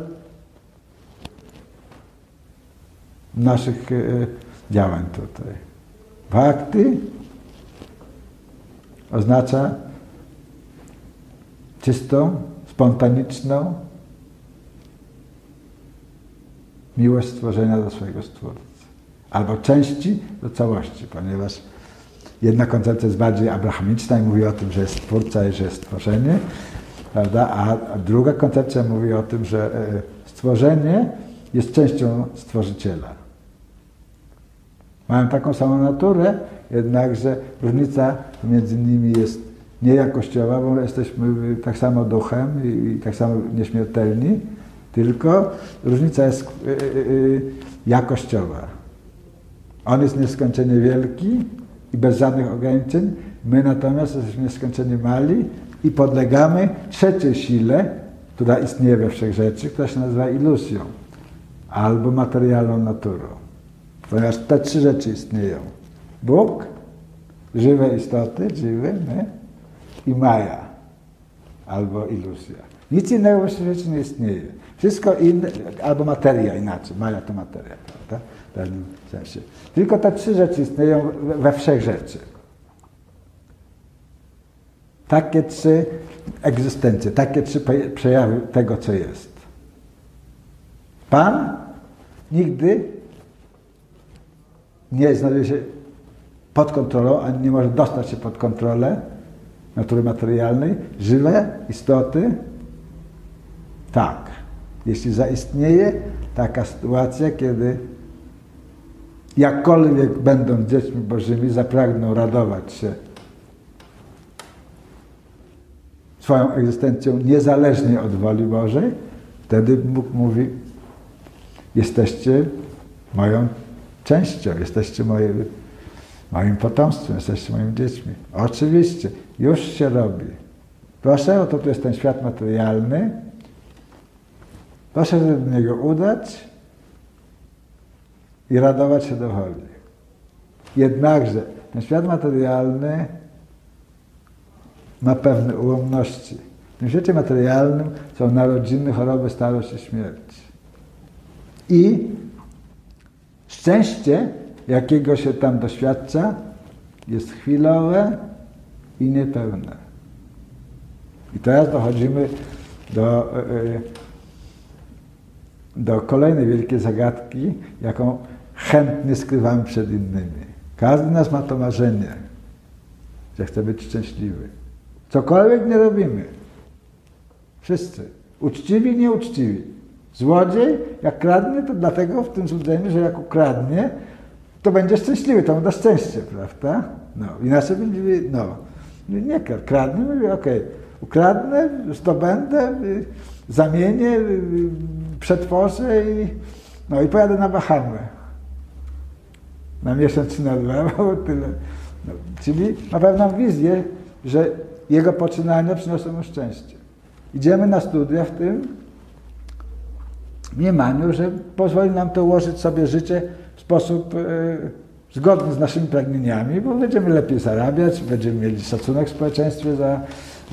naszych 3.36 3.92
y, 3.92 4.28
działań 4.72 5.06
tutaj. 5.14 5.54
Bhakti 6.32 7.00
oznacza 9.12 9.76
czystą, 11.82 12.42
spontaniczną 12.70 13.74
miłość 16.98 17.30
stworzenia 17.30 17.78
do 17.78 17.90
swojego 17.90 18.24
Stwórcy. 18.24 18.62
Albo 19.30 19.58
części 19.58 20.20
do 20.42 20.50
całości, 20.50 21.06
ponieważ 21.08 21.62
jedna 22.42 22.66
koncepcja 22.66 23.08
jest 23.08 23.18
bardziej 23.18 23.50
abrahamiczna 23.50 24.20
i 24.20 24.22
mówi 24.22 24.46
o 24.46 24.52
tym, 24.52 24.72
że 24.72 24.82
jest 24.82 24.96
Stwórca 24.96 25.48
i 25.48 25.54
że 25.54 25.64
jest 25.64 25.76
stworzenie, 25.76 26.40
prawda? 27.14 27.50
a 27.50 27.78
druga 27.98 28.34
koncepcja 28.34 28.84
mówi 28.84 29.14
o 29.14 29.24
tym, 29.24 29.46
że 29.46 29.76
e, 29.76 30.02
stworzenie 30.26 31.10
jest 31.54 31.74
częścią 31.74 32.26
Stworzyciela. 32.36 33.08
Mają 35.10 35.28
taką 35.28 35.54
samą 35.54 35.82
naturę, 35.82 36.40
jednakże 36.72 37.36
różnica 37.62 38.16
między 38.44 38.76
nimi 38.76 39.20
jest 39.20 39.40
niejakościowa, 39.82 40.62
bo 40.62 40.82
jesteśmy 40.82 41.56
tak 41.56 41.78
samo 41.78 42.06
duchem 42.06 42.48
i, 42.64 43.00
tak 43.00 43.16
samo 43.16 43.36
nieśmiertelni, 43.56 44.40
tylko 44.92 45.52
różnica 45.84 46.26
jest 46.26 46.42
y, 46.68 46.70
y, 46.70 47.42
jakościowa. 47.88 48.68
On 49.86 50.02
jest 50.02 50.20
nieskończenie 50.20 50.80
wielki 50.80 51.46
i 51.94 51.98
bez 51.98 52.18
żadnych 52.18 52.52
ograniczeń, 52.52 53.12
my 53.46 53.64
natomiast 53.64 54.16
jesteśmy 54.16 54.44
nieskończenie 54.44 54.98
mali 54.98 55.46
i 55.84 55.92
podlegamy 55.92 56.70
trzeciej 56.90 57.36
sile, 57.36 57.86
która 58.36 58.60
istnieje 58.60 58.98
we 58.98 59.10
wszechrzeczy, 59.10 59.70
która 59.70 59.88
się 59.88 60.00
nazywa 60.00 60.30
iluzją 60.30 60.80
albo 61.70 62.12
materialną 62.12 62.78
naturą. 62.78 63.28
Ponieważ 64.10 64.38
te 64.38 64.60
trzy 64.60 64.80
rzeczy 64.80 65.10
istnieją. 65.10 65.58
Bóg, 66.24 66.66
żywe 67.56 67.98
istoty, 67.98 68.48
żywe, 68.56 68.94
my, 68.94 69.26
i 70.08 70.16
maja, 70.16 70.58
albo 71.68 72.08
iluzja. 72.08 72.56
Nic 72.92 73.12
innego 73.12 73.48
w 73.48 73.52
świecie 73.52 73.90
nie 73.90 74.00
istnieje. 74.00 74.42
Wszystko 74.78 75.14
inne, 75.14 75.48
albo 75.84 76.06
materia 76.06 76.56
inaczej, 76.56 76.98
maja 77.00 77.22
to 77.22 77.34
materia, 77.34 77.76
prawda? 77.86 78.26
W 78.52 78.54
pewnym 78.54 78.84
sensie. 79.12 79.40
Tylko 79.76 79.98
te 79.98 80.12
trzy 80.12 80.34
rzeczy 80.34 80.62
istnieją 80.62 81.12
we 81.40 81.52
wszech 81.52 81.82
rzeczy. 81.82 82.18
Takie 85.08 85.44
trzy 85.44 85.86
egzystencje, 86.42 87.12
takie 87.12 87.44
trzy 87.44 87.62
przejawy 87.96 88.42
tego, 88.52 88.78
co 88.78 88.94
jest. 88.94 89.34
Pan 91.10 91.58
nigdy 92.32 92.84
nie 94.92 95.16
znajduje 95.16 95.46
się 95.46 95.58
pod 96.54 96.72
kontrolą, 96.72 97.22
ani 97.22 97.40
nie 97.40 97.52
może 97.52 97.70
dostać 97.70 98.10
się 98.10 98.18
pod 98.18 98.38
kontrolę 98.38 99.02
natury 99.76 100.04
materialnej. 100.04 100.76
Żywe 101.00 101.48
istoty 101.70 102.32
Tak. 103.92 104.30
Jeśli 104.86 105.14
zaistnieje 105.14 105.94
taka 106.36 106.66
sytuacja, 106.66 107.32
kiedy 107.32 107.78
jakkolwiek 109.38 110.20
będą 110.20 110.64
dziećmi 110.64 111.02
bożymi, 111.02 111.50
zapragną 111.50 112.14
radować 112.14 112.74
się 112.74 112.94
swoją 116.24 116.54
egzystencją 116.54 117.18
niezależnie 117.18 118.02
od 118.02 118.16
woli 118.16 118.44
Bożej, 118.44 118.92
wtedy 119.44 119.78
Bóg 119.78 120.14
mówi, 120.14 120.50
jesteście 121.76 122.46
moją 123.14 123.48
częścią, 124.04 124.52
jesteście 124.60 125.04
moim, 125.04 125.46
moim 126.32 126.58
potomstwem, 126.58 127.16
jesteście 127.16 127.54
moimi 127.54 127.74
dziećmi. 127.74 128.14
Oczywiście, 128.34 129.10
już 129.40 129.60
się 129.60 129.90
robi. 129.90 130.26
Proszę, 131.02 131.42
oto 131.42 131.60
tu 131.60 131.70
jest 131.70 131.84
ten 131.84 131.94
świat 131.94 132.24
materialny. 132.24 133.12
Proszę 134.94 135.20
się 135.20 135.40
do 135.40 135.52
niego 135.52 135.76
udać 135.76 136.50
i 138.50 138.60
radować 138.60 139.04
się 139.06 139.16
do 139.16 139.30
woli. 139.30 139.74
Jednakże 140.78 141.42
ten 141.74 141.82
świat 141.82 142.08
materialny 142.08 143.06
ma 145.04 145.16
pewne 145.16 145.58
ułomności. 145.58 146.38
W 146.76 146.80
tym 146.80 146.90
świecie 146.90 147.14
materialnym 147.14 147.90
są 148.18 148.32
narodziny, 148.32 148.94
choroby, 148.94 149.30
starość 149.30 149.74
i 149.74 149.78
śmierć. 149.78 150.42
I 151.70 152.08
szczęście, 153.48 154.30
jakiego 154.68 155.16
się 155.16 155.34
tam 155.34 155.60
doświadcza, 155.60 156.36
jest 157.08 157.32
chwilowe 157.32 158.18
i 159.00 159.10
niepełne. 159.10 159.78
I 161.36 161.40
teraz 161.40 161.72
dochodzimy 161.72 162.30
do, 162.94 163.38
e, 163.38 163.42
e, 163.42 163.82
do 165.76 166.02
kolejnej 166.02 166.48
wielkiej 166.48 166.80
zagadki, 166.80 167.54
jaką 167.82 168.18
chętnie 168.56 169.16
skrywamy 169.16 169.64
przed 169.64 169.92
innymi. 169.92 170.44
Każdy 170.78 171.08
z 171.08 171.12
nas 171.12 171.32
ma 171.32 171.42
to 171.42 171.58
marzenie, 171.58 172.16
że 173.38 173.46
chce 173.46 173.64
być 173.64 173.84
szczęśliwy. 173.84 174.63
Cokolwiek 175.14 175.68
nie 175.68 175.78
robimy. 175.78 176.24
Wszyscy. 177.62 178.02
Uczciwi, 178.40 178.98
nieuczciwi. 178.98 179.64
Złodziej, 180.14 180.78
jak 181.04 181.20
kradnie, 181.20 181.64
to 181.64 181.74
dlatego 181.74 182.24
w 182.24 182.30
tym 182.30 182.48
złudzeniu, 182.48 182.92
że 182.92 183.00
jak 183.00 183.20
ukradnie, 183.20 183.90
to 184.62 184.72
będzie 184.72 184.98
szczęśliwy, 184.98 185.44
to 185.44 185.56
mu 185.56 185.62
da 185.62 185.72
szczęście, 185.72 186.20
prawda? 186.20 186.84
No, 187.16 187.26
inaczej 187.44 187.78
będzie, 187.78 188.30
no, 188.32 188.56
nie 189.10 189.40
kradnie, 189.40 190.06
mówi, 190.06 190.28
okej, 190.28 190.58
okay, 190.58 190.62
ukradnę, 191.02 191.70
zdobędę, 191.92 192.70
y, 192.84 193.06
zamienię, 193.50 194.18
y, 194.18 194.42
przetworzę 195.20 196.12
i, 196.12 196.28
no 196.90 197.02
i 197.02 197.08
pojadę 197.08 197.38
na 197.38 197.50
Bahamy. 197.50 198.00
Na 199.84 199.96
miesiąc 199.96 200.36
czy 200.36 200.44
na 200.44 200.58
dwa, 200.58 200.92
bo 200.98 201.16
tyle. 201.16 201.48
No, 202.08 202.14
czyli 202.42 202.76
ma 202.92 203.00
pewną 203.00 203.38
wizję, 203.38 203.84
że 204.26 204.52
jego 204.90 205.14
poczynania 205.14 205.76
przyniosą 205.76 206.14
mu 206.14 206.24
szczęście. 206.24 206.76
Idziemy 207.34 207.68
na 207.68 207.80
studia 207.80 208.26
w 208.26 208.32
tym 208.32 208.68
mniemaniu, 210.58 211.14
że 211.14 211.32
pozwoli 211.56 211.92
nam 211.92 212.10
to 212.10 212.24
ułożyć 212.24 212.58
sobie 212.58 212.88
życie 212.88 213.22
w 213.56 213.62
sposób 213.62 214.16
e, 214.16 214.84
zgodny 215.14 215.54
z 215.54 215.60
naszymi 215.60 215.88
pragnieniami, 215.88 216.62
bo 216.62 216.76
będziemy 216.76 217.10
lepiej 217.10 217.40
zarabiać, 217.40 218.02
będziemy 218.02 218.42
mieli 218.42 218.62
szacunek 218.62 219.08
w 219.08 219.12
społeczeństwie 219.12 219.76
za, 219.76 220.02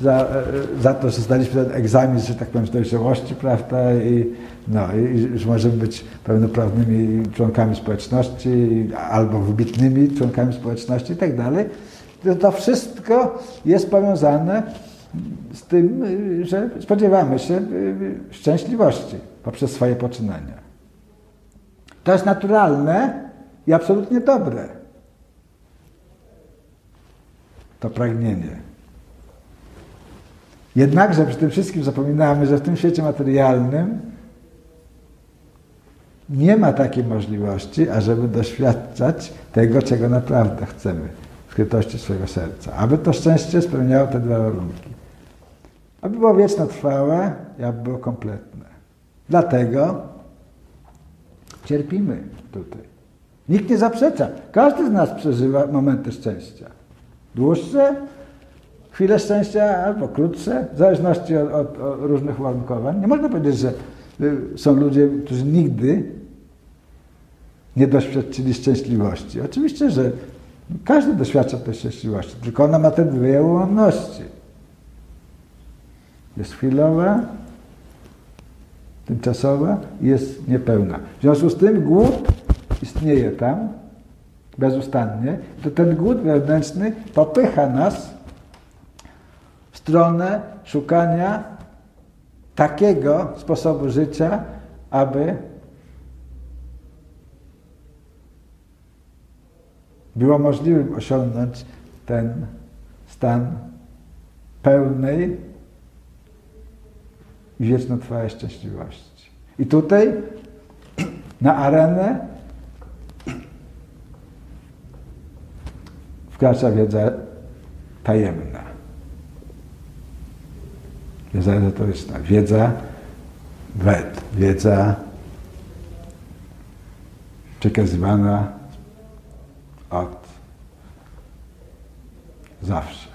za, 0.01 0.13
e, 0.21 0.81
za 0.81 0.93
to, 0.93 1.09
że 1.09 1.21
zdaliśmy 1.21 1.65
ten 1.65 1.75
egzamin, 1.75 2.19
że 2.19 2.35
tak 2.35 2.47
powiem, 2.47 2.67
dojrzałości, 2.67 3.35
prawda, 3.35 3.93
i, 3.93 4.25
no, 4.67 4.87
i 4.95 5.39
że 5.39 5.47
możemy 5.47 5.77
być 5.77 6.05
pełnoprawnymi 6.23 7.25
członkami 7.33 7.75
społeczności 7.75 8.89
albo 9.09 9.39
wybitnymi 9.39 10.17
członkami 10.17 10.53
społeczności 10.53 11.13
i 11.13 11.15
tak 11.15 11.37
dalej. 11.37 11.65
To 12.39 12.51
wszystko 12.51 13.39
jest 13.65 13.91
powiązane 13.91 14.63
z 15.53 15.61
tym, 15.61 16.03
że 16.45 16.69
spodziewamy 16.79 17.39
się 17.39 17.61
szczęśliwości 18.31 19.15
poprzez 19.43 19.71
swoje 19.71 19.95
poczynania. 19.95 20.53
To 22.03 22.13
jest 22.13 22.25
naturalne 22.25 23.29
i 23.67 23.73
absolutnie 23.73 24.19
dobre. 24.19 24.69
To 27.79 27.89
pragnienie. 27.89 28.57
Jednakże 30.75 31.25
przy 31.25 31.37
tym 31.37 31.49
wszystkim 31.49 31.83
zapominamy, 31.83 32.45
że 32.45 32.57
w 32.57 32.61
tym 32.61 32.77
świecie 32.77 33.03
materialnym 33.03 33.99
nie 36.29 36.57
ma 36.57 36.73
takiej 36.73 37.03
możliwości, 37.03 37.89
ażeby 37.89 38.27
doświadczać 38.27 39.33
tego, 39.51 39.81
czego 39.81 40.09
naprawdę 40.09 40.65
chcemy 40.65 41.09
skrytości 41.51 41.99
swojego 41.99 42.27
serca. 42.27 42.73
Aby 42.73 42.97
to 42.97 43.13
szczęście 43.13 43.61
spełniało 43.61 44.07
te 44.07 44.19
dwa 44.19 44.39
warunki. 44.39 44.89
Aby 46.01 46.17
było 46.17 46.35
wieczno 46.35 46.67
trwałe 46.67 47.33
i 47.59 47.63
aby 47.63 47.83
było 47.83 47.97
kompletne. 47.97 48.65
Dlatego 49.29 50.01
cierpimy 51.65 52.23
tutaj. 52.51 52.81
Nikt 53.49 53.69
nie 53.69 53.77
zaprzecza. 53.77 54.27
Każdy 54.51 54.87
z 54.87 54.91
nas 54.91 55.09
przeżywa 55.09 55.67
momenty 55.67 56.11
szczęścia. 56.11 56.65
Dłuższe, 57.35 57.95
chwile 58.91 59.19
szczęścia 59.19 59.83
albo 59.85 60.07
krótsze, 60.07 60.67
w 60.73 60.77
zależności 60.77 61.37
od, 61.37 61.53
od, 61.53 61.79
od 61.81 62.01
różnych 62.01 62.39
uwarunkowań. 62.39 63.01
Nie 63.01 63.07
można 63.07 63.29
powiedzieć, 63.29 63.57
że 63.57 63.73
y, 64.21 64.57
są 64.57 64.75
ludzie, 64.75 65.09
którzy 65.25 65.43
nigdy 65.45 66.03
nie 67.75 67.87
doświadczyli 67.87 68.53
szczęśliwości. 68.53 69.41
Oczywiście, 69.41 69.89
że 69.89 70.11
każdy 70.85 71.13
doświadcza 71.13 71.57
tej 71.57 71.73
szczęśliwości, 71.73 72.35
tylko 72.43 72.63
ona 72.63 72.79
ma 72.79 72.91
te 72.91 73.05
dwie 73.05 73.43
ułomności. 73.43 74.23
Jest 76.37 76.53
chwilowa, 76.53 77.19
tymczasowa 79.05 79.77
i 80.01 80.07
jest 80.07 80.47
niepełna. 80.47 80.99
W 81.17 81.21
związku 81.21 81.49
z 81.49 81.57
tym 81.57 81.81
głód 81.81 82.33
istnieje 82.81 83.31
tam 83.31 83.69
bezustannie, 84.57 85.39
to 85.63 85.71
ten 85.71 85.95
głód 85.95 86.17
wewnętrzny 86.17 86.91
popycha 87.13 87.67
nas 87.67 88.09
w 89.71 89.77
stronę 89.77 90.41
szukania 90.63 91.43
takiego 92.55 93.27
sposobu 93.37 93.89
życia, 93.89 94.43
aby 94.91 95.35
było 100.15 100.39
możliwym 100.39 100.95
osiągnąć 100.95 101.65
ten 102.05 102.45
stan 103.07 103.57
pełnej 104.63 105.37
i 107.59 107.65
wiecznotrwałej 107.65 108.29
szczęśliwości. 108.29 109.29
I 109.59 109.65
tutaj 109.65 110.13
na 111.41 111.55
arenę 111.55 112.27
wkracza 116.31 116.71
wiedza 116.71 117.11
tajemna. 118.03 118.59
Wiedza 121.33 121.53
ezoteryczna, 121.53 122.19
wiedza 122.19 122.71
wed, 123.75 124.21
wiedza 124.33 124.95
przekazywana 127.59 128.60
od 129.91 130.27
zawsze. 132.61 133.09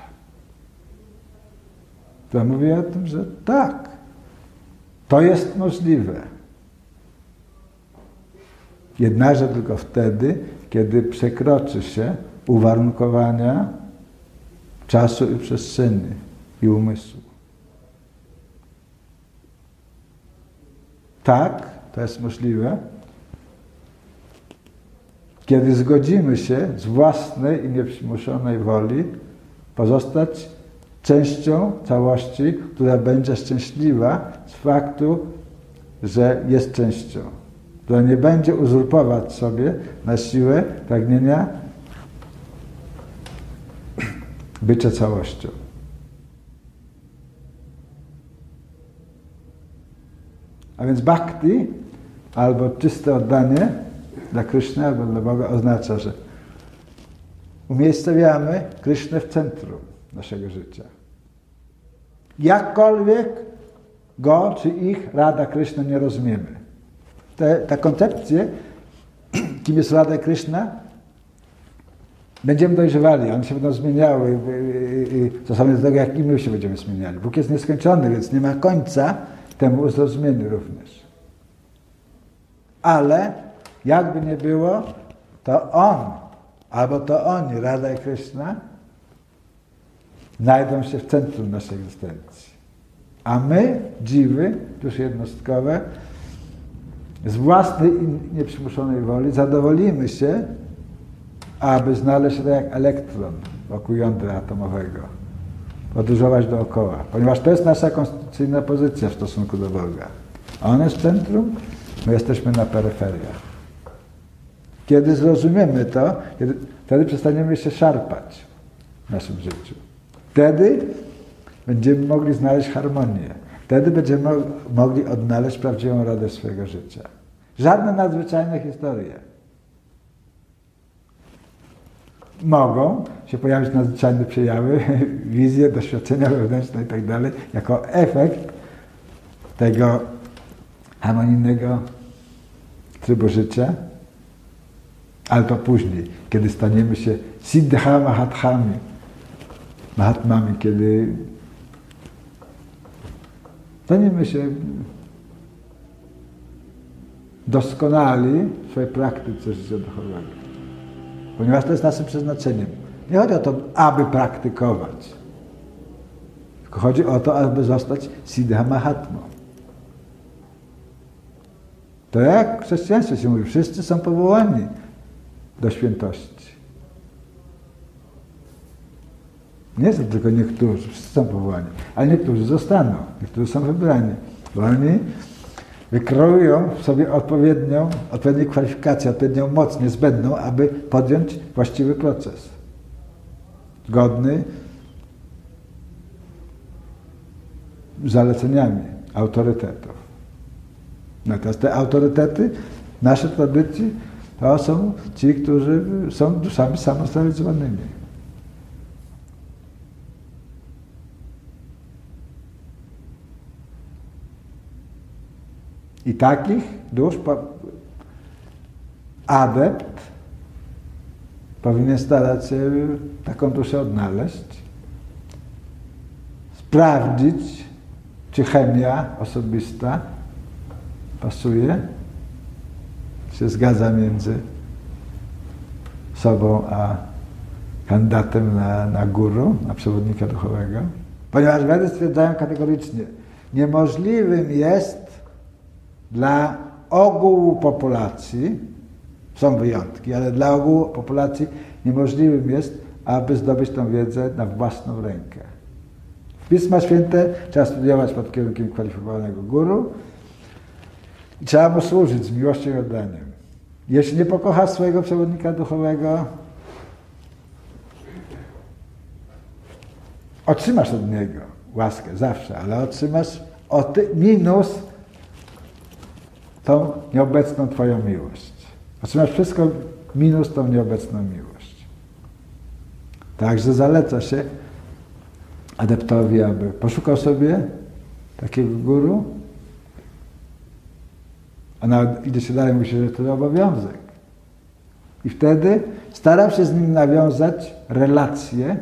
To 2.31 2.45
mówi 2.45 2.73
o 2.73 2.83
tym, 2.83 3.07
że 3.07 3.25
tak, 3.45 3.89
to 5.09 5.21
jest 5.21 5.57
możliwe. 5.57 6.21
Jednakże 8.99 9.49
tylko 9.49 9.77
wtedy, 9.77 10.39
kiedy 10.71 11.03
przekroczy 11.03 11.83
się 11.83 12.17
uwarunkowania 12.47 13.69
czasu 14.87 15.33
i 15.33 15.39
przestrzeni 15.39 16.11
i 16.63 16.69
umysłu. 16.69 17.21
Tak, 21.25 21.71
to 21.93 22.01
jest 22.01 22.21
możliwe, 22.21 22.79
kiedy 25.47 25.75
zgodzimy 25.75 26.37
się 26.37 26.69
z 26.77 26.87
własnej 26.87 27.65
i 27.65 27.69
nieprzymuszonej 27.69 28.59
woli 28.59 29.05
pozostać 29.75 30.49
częścią 31.03 31.73
całości, 31.85 32.55
która 32.75 32.99
będzie 32.99 33.37
szczęśliwa 33.37 34.33
z 34.47 34.53
faktu, 34.53 35.19
że 36.03 36.45
jest 36.49 36.73
częścią, 36.73 37.21
która 37.85 38.03
nie 38.03 38.17
będzie 38.17 38.55
uzurpować 38.55 39.33
sobie 39.33 39.75
na 40.05 40.17
siłę 40.17 40.63
pragnienia 40.89 41.47
bycia 44.63 44.91
całością. 44.91 45.49
A 50.77 50.87
więc 50.87 51.01
bhakti, 51.01 51.67
albo 52.35 52.71
czyste 52.71 53.15
oddanie 53.15 53.86
dla 54.37 54.45
Kryszny, 54.45 54.87
albo 54.87 55.07
dla 55.07 55.21
Boga 55.21 55.49
oznacza, 55.49 55.99
że 55.99 56.13
umiejscowiamy 57.69 58.63
Krysznę 58.81 59.21
w 59.21 59.29
centrum 59.29 59.81
naszego 60.13 60.51
życia. 60.51 60.85
Jakkolwiek 62.39 63.29
go 64.19 64.55
czy 64.63 64.69
ich 64.69 65.15
Rada 65.15 65.47
Kryszna 65.47 65.83
nie 65.83 65.99
rozumiemy. 65.99 66.47
Te, 67.37 67.57
ta 67.57 67.77
koncepcje, 67.77 68.49
kim 69.65 69.77
jest 69.77 69.93
Rada 69.93 70.19
Kryszna, 70.19 70.71
będziemy 72.45 72.75
dojrzewali, 72.75 73.31
one 73.31 73.45
się 73.45 73.55
będą 73.55 73.73
zmieniały 73.73 74.39
stosownie 75.45 75.75
do 75.75 75.83
tego, 75.83 75.97
jak 75.97 76.19
i 76.19 76.23
my 76.23 76.39
się 76.39 76.51
będziemy 76.51 76.77
zmieniali. 76.77 77.19
Bóg 77.19 77.37
jest 77.37 77.51
nieskończony, 77.51 78.11
więc 78.11 78.33
nie 78.33 78.41
ma 78.41 78.55
końca 78.55 79.15
temu 79.59 79.91
zrozumieniu 79.91 80.51
również. 80.51 81.07
Ale 82.83 83.46
jakby 83.87 84.21
nie 84.21 84.37
było, 84.37 84.83
to 85.45 85.73
On, 85.73 85.97
albo 86.71 87.01
to 87.01 87.25
oni, 87.25 87.61
Rada 87.61 87.93
i 87.93 87.99
Krishna, 87.99 88.57
znajdą 90.41 90.83
się 90.83 90.99
w 90.99 91.07
centrum 91.07 91.51
naszej 91.51 91.79
egzystencji. 91.79 92.57
A 93.25 93.39
my, 93.39 93.81
dziwy, 94.03 94.57
dusze 94.83 95.03
jednostkowe, 95.03 95.81
z 97.27 97.37
własnej 97.37 97.91
i 97.91 98.37
nieprzymuszonej 98.37 99.01
woli 99.01 99.33
zadowolimy 99.33 100.09
się, 100.09 100.43
aby 101.61 101.95
znaleźć 101.95 102.37
się 102.37 102.43
tak 102.43 102.53
jak 102.53 102.75
elektron 102.75 103.33
wokół 103.69 103.97
jądra 103.97 104.35
atomowego. 104.35 105.01
Podróżować 105.95 106.47
dookoła. 106.47 106.99
Ponieważ 107.13 107.41
to 107.41 107.51
jest 107.51 107.65
nasza 107.65 107.91
konstytucyjna 107.91 108.63
pozycja 108.63 109.09
w 109.09 109.13
stosunku 109.13 109.57
do 109.57 109.71
Boga. 109.71 110.07
On 110.63 110.83
jest 110.83 110.97
w 110.97 111.03
centrum, 111.03 111.55
my 112.07 112.13
jesteśmy 112.13 112.53
na 112.53 112.67
peryferiach. 112.67 113.46
Kiedy 114.87 115.17
zrozumiemy 115.17 115.85
to, 115.85 116.17
kiedy, 116.39 116.55
wtedy 116.87 117.05
przestaniemy 117.05 117.57
się 117.57 117.71
szarpać 117.71 118.47
w 119.09 119.11
naszym 119.11 119.41
życiu. 119.41 119.75
Wtedy 120.31 120.81
będziemy 121.67 122.07
mogli 122.07 122.35
znaleźć 122.35 122.71
harmonię. 122.71 123.35
Wtedy 123.65 123.91
będziemy 123.91 124.31
mogli 124.75 125.07
odnaleźć 125.07 125.59
prawdziwą 125.59 126.05
radę 126.05 126.29
swojego 126.29 126.67
życia. 126.67 127.01
Żadne 127.59 127.93
nadzwyczajne 127.93 128.61
historie. 128.61 129.15
Mogą 132.43 133.05
się 133.27 133.39
pojawić 133.39 133.75
nadzwyczajne 133.75 134.25
przejawy, 134.25 134.81
wizje, 135.25 135.73
doświadczenia 135.73 136.31
wewnętrzne 136.31 136.83
i 136.83 136.87
tak 136.87 137.01
jako 137.55 137.89
efekt 137.89 138.53
tego 139.57 140.01
harmonijnego 141.01 141.79
trybu 143.01 143.29
życia, 143.29 143.73
ale 145.29 145.45
to 145.45 145.57
później, 145.57 146.11
kiedy 146.31 146.49
staniemy 146.49 146.97
się 146.97 147.19
siddha 147.41 147.99
mahathami, 147.99 148.75
mahatmami, 149.97 150.59
kiedy 150.59 151.17
staniemy 153.85 154.27
się 154.27 154.49
doskonali 157.47 158.49
w 158.69 158.71
swojej 158.71 158.91
praktyce 158.91 159.55
życia 159.55 159.79
duchowego. 159.79 160.29
Ponieważ 161.39 161.65
to 161.65 161.71
jest 161.73 161.83
naszym 161.83 162.07
przeznaczeniem. 162.07 162.67
Nie 163.11 163.19
chodzi 163.19 163.35
o 163.35 163.39
to, 163.39 163.55
aby 163.75 164.05
praktykować. 164.05 165.15
Tylko 166.63 166.81
chodzi 166.81 167.05
o 167.05 167.21
to, 167.21 167.39
aby 167.39 167.65
zostać 167.65 168.09
siddha 168.25 168.65
mahatmą. 168.65 169.19
To 172.11 172.21
jak 172.21 172.63
w 172.63 172.65
chrześcijaństwie 172.65 173.17
się 173.17 173.29
mówi, 173.29 173.45
wszyscy 173.45 173.83
są 173.83 173.99
powołani 173.99 174.67
do 175.61 175.71
świętości. 175.71 176.57
Nie 179.79 179.93
są 179.93 180.05
tylko 180.05 180.31
niektórzy, 180.31 180.89
wszyscy 180.89 181.13
są 181.13 181.25
powołani, 181.25 181.67
ale 181.95 182.07
niektórzy 182.09 182.45
zostaną, 182.45 182.95
niektórzy 183.23 183.53
są 183.53 183.61
wybrani, 183.61 184.15
bo 184.55 184.63
oni 184.63 184.99
wykreują 185.93 186.69
sobie 186.83 187.13
odpowiednią, 187.13 187.91
odpowiednie 188.11 188.45
kwalifikacje, 188.45 189.11
odpowiednią 189.11 189.49
moc 189.49 189.81
niezbędną, 189.81 190.37
aby 190.37 190.69
podjąć 190.69 191.39
właściwy 191.55 191.95
proces. 191.95 192.49
Zgodny 193.89 194.45
z 198.05 198.13
zaleceniami 198.13 198.83
autorytetów. 199.15 199.93
Natomiast 201.27 201.61
te 201.61 201.75
autorytety 201.75 202.51
w 203.01 203.03
naszej 203.03 203.31
tradycji 203.31 203.95
to 204.41 204.59
są 204.59 204.93
ci, 205.15 205.35
którzy 205.35 205.85
są 206.11 206.35
duszami 206.35 206.79
samostabilizowanymi. 206.79 207.79
I 216.07 216.15
takich 216.15 216.65
dusz 216.93 217.19
adept 219.27 220.01
powinien 221.63 221.99
starać 221.99 222.49
się 222.49 222.71
taką 223.25 223.51
duszę 223.51 223.81
odnaleźć, 223.81 224.63
sprawdzić, 226.59 227.65
czy 228.31 228.45
chemia 228.45 229.07
osobista 229.21 230.01
pasuje, 231.21 231.96
się 233.39 233.49
zgadza 233.49 233.91
między 233.91 234.35
sobą 236.15 236.63
a 236.71 236.97
kandydatem 237.87 238.55
na, 238.55 238.87
na 238.87 239.07
guru, 239.07 239.57
na 239.67 239.75
przewodnika 239.75 240.27
duchowego. 240.27 240.79
Ponieważ 241.31 241.65
Wedy 241.65 241.89
stwierdzają 241.89 242.35
kategorycznie, 242.35 243.05
niemożliwym 243.55 244.51
jest 244.51 245.21
dla 246.13 246.57
ogółu 246.91 247.57
populacji, 247.57 248.59
są 249.35 249.57
wyjątki, 249.57 250.15
ale 250.15 250.33
dla 250.33 250.55
ogółu 250.55 250.85
populacji 250.85 251.47
niemożliwym 251.85 252.51
jest, 252.51 252.79
aby 253.05 253.37
zdobyć 253.37 253.71
tę 253.71 253.91
wiedzę 253.91 254.31
na 254.37 254.47
własną 254.47 255.03
rękę. 255.03 255.41
Pisma 256.49 256.81
Święte 256.81 257.35
trzeba 257.51 257.67
studiować 257.67 258.13
pod 258.13 258.33
kierunkiem 258.33 258.69
kwalifikowanego 258.69 259.43
guru 259.43 259.93
i 261.43 261.45
trzeba 261.45 261.69
mu 261.69 261.81
służyć 261.81 262.25
z 262.25 262.31
miłością 262.31 262.71
i 262.71 262.79
oddaniem. 262.79 263.26
Jeśli 263.89 264.19
nie 264.19 264.25
pokochasz 264.25 264.71
swojego 264.71 265.03
przewodnika 265.03 265.53
duchowego, 265.53 266.25
otrzymasz 270.47 270.91
od 270.91 271.11
niego 271.11 271.41
łaskę 271.75 272.17
zawsze, 272.17 272.59
ale 272.59 272.79
otrzymasz 272.79 273.41
minus 274.15 274.75
tą 276.65 276.93
nieobecną 277.15 277.69
Twoją 277.69 278.03
miłość. 278.03 278.53
Otrzymasz 279.05 279.31
wszystko 279.31 279.69
minus 280.15 280.55
tą 280.55 280.69
nieobecną 280.69 281.23
miłość. 281.23 281.87
Także 283.37 283.75
zaleca 283.75 284.21
się 284.21 284.45
adeptowi, 285.77 286.43
aby 286.43 286.73
poszukał 286.73 287.17
sobie 287.17 287.61
takiego 288.37 288.79
guru, 288.79 289.25
a 291.87 291.89
nawet 291.89 292.43
się 292.43 292.55
dalej, 292.55 292.75
mówi 292.75 292.87
się, 292.87 293.07
że 293.07 293.13
to 293.13 293.33
obowiązek. 293.33 293.99
I 295.25 295.31
wtedy 295.31 295.83
starał 296.13 296.51
się 296.51 296.65
z 296.65 296.75
nim 296.75 296.93
nawiązać 296.93 297.75
relacje, 297.89 298.77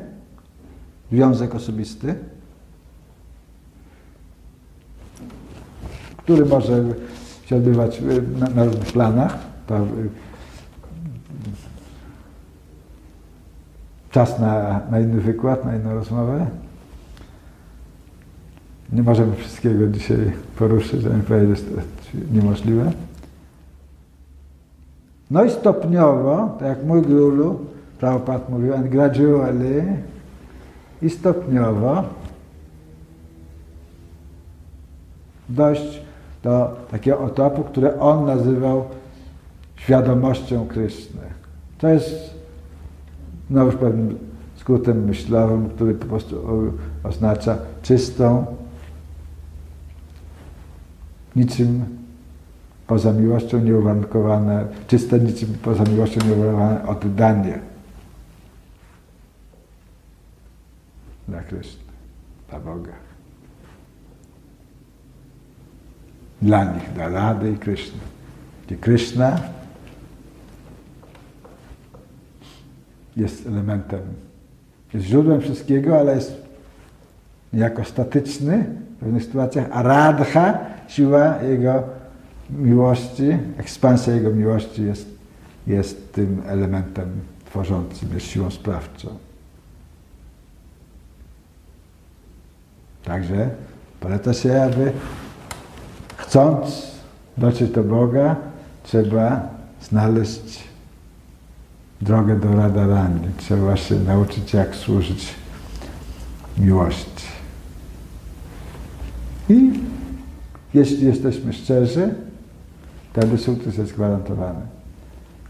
związek 1.12 1.55
osobisty, 1.55 2.14
który 6.17 6.47
może 6.47 6.85
się 7.47 7.57
odbywać 7.57 8.03
na, 8.38 8.49
na 8.49 8.64
różnych 8.64 8.93
planach. 8.93 9.38
To, 9.67 9.77
y, 9.77 9.88
czas 14.11 14.38
na, 14.38 14.81
na 14.90 15.01
inny 15.01 15.21
wykład, 15.21 15.64
na 15.64 15.77
inną 15.77 15.95
rozmowę. 15.95 16.47
Nie 18.94 19.02
możemy 19.02 19.37
wszystkiego 19.37 19.87
dzisiaj 19.87 20.33
poruszyć, 20.59 21.02
żeby 21.02 21.22
powiedzieć, 21.22 21.59
że 21.59 21.64
to 21.64 21.76
jest 21.76 22.33
niemożliwe. 22.33 22.92
No 25.30 25.44
i 25.44 25.50
stopniowo, 25.50 26.57
tak 26.59 26.68
jak 26.68 26.85
mój 26.85 27.02
guru, 27.02 27.59
Prabhupada 27.98 28.44
mówił, 28.48 28.74
and 28.74 28.88
gradually, 28.88 29.85
i 31.02 31.11
stopniowo 31.11 32.04
dojść 35.48 36.02
do 36.42 36.76
takiego 36.90 37.20
otopu, 37.20 37.62
który 37.62 37.98
on 37.98 38.26
nazywał 38.26 38.85
świadomością 39.76 40.66
Kryszny. 40.66 41.20
To 41.78 41.88
jest 41.88 42.35
znowu 43.50 43.78
pewnym 43.78 44.18
skrótem 44.57 45.04
myślowym, 45.04 45.68
który 45.68 45.94
po 45.94 46.07
prostu 46.07 46.37
oznacza 47.04 47.59
czystą, 47.83 48.46
niczym 51.37 51.85
poza 52.87 53.12
miłością 53.12 53.61
nieuwarunkowane, 53.61 54.66
czyste 54.87 55.20
niczym 55.20 55.55
poza 55.62 55.85
miłością 55.85 56.20
nieuwarunkowane 56.27 56.87
oddanie 56.87 57.59
dla 61.29 61.40
Kryszny, 61.40 61.83
dla 62.49 62.61
Boga. 62.61 62.92
Dla 66.42 66.64
nich, 66.64 66.92
dla 66.94 67.09
Rady 67.09 67.53
i 67.53 67.59
Kryszny. 67.59 67.99
Gdzie 68.66 68.77
Kryszna 68.77 69.40
jest 73.16 73.47
elementem, 73.47 74.01
jest 74.94 75.07
źródłem 75.07 75.40
wszystkiego, 75.40 76.01
ale 76.01 76.14
jest 76.14 76.44
niejako 77.53 77.85
statyczny 77.85 78.64
w 78.97 79.01
pewnych 79.01 79.25
sytuacjach, 79.25 79.66
a 79.73 79.83
Radha, 79.83 80.59
siła 80.88 81.42
jego 81.42 81.83
miłości, 82.51 83.38
ekspansja 83.59 84.14
jego 84.14 84.31
miłości 84.31 84.85
jest, 84.85 85.09
jest 85.66 86.12
tym 86.12 86.42
elementem 86.47 87.20
tworzącym, 87.44 88.09
jest 88.14 88.27
siłą 88.27 88.51
sprawczą. 88.51 89.09
Także 93.05 93.51
poleca 94.01 94.35
się, 94.35 94.62
aby 94.62 94.92
chcąc 96.16 96.87
dotrzeć 97.38 97.70
do 97.70 97.85
Boga, 97.85 98.37
trzeba 98.83 99.49
znaleźć 99.83 100.64
drogę 102.01 102.38
do 102.38 102.57
Radharani. 102.57 103.29
Trzeba 103.37 103.77
się 103.77 103.94
nauczyć, 103.94 104.55
jak 104.55 104.75
służyć 104.77 105.35
miłości. 106.59 107.27
I 109.49 109.73
jeśli 110.74 111.06
jesteśmy 111.06 111.52
szczerzy, 111.52 112.14
wtedy 113.12 113.38
sukces 113.38 113.78
jest 113.78 113.94
gwarantowany. 113.94 114.60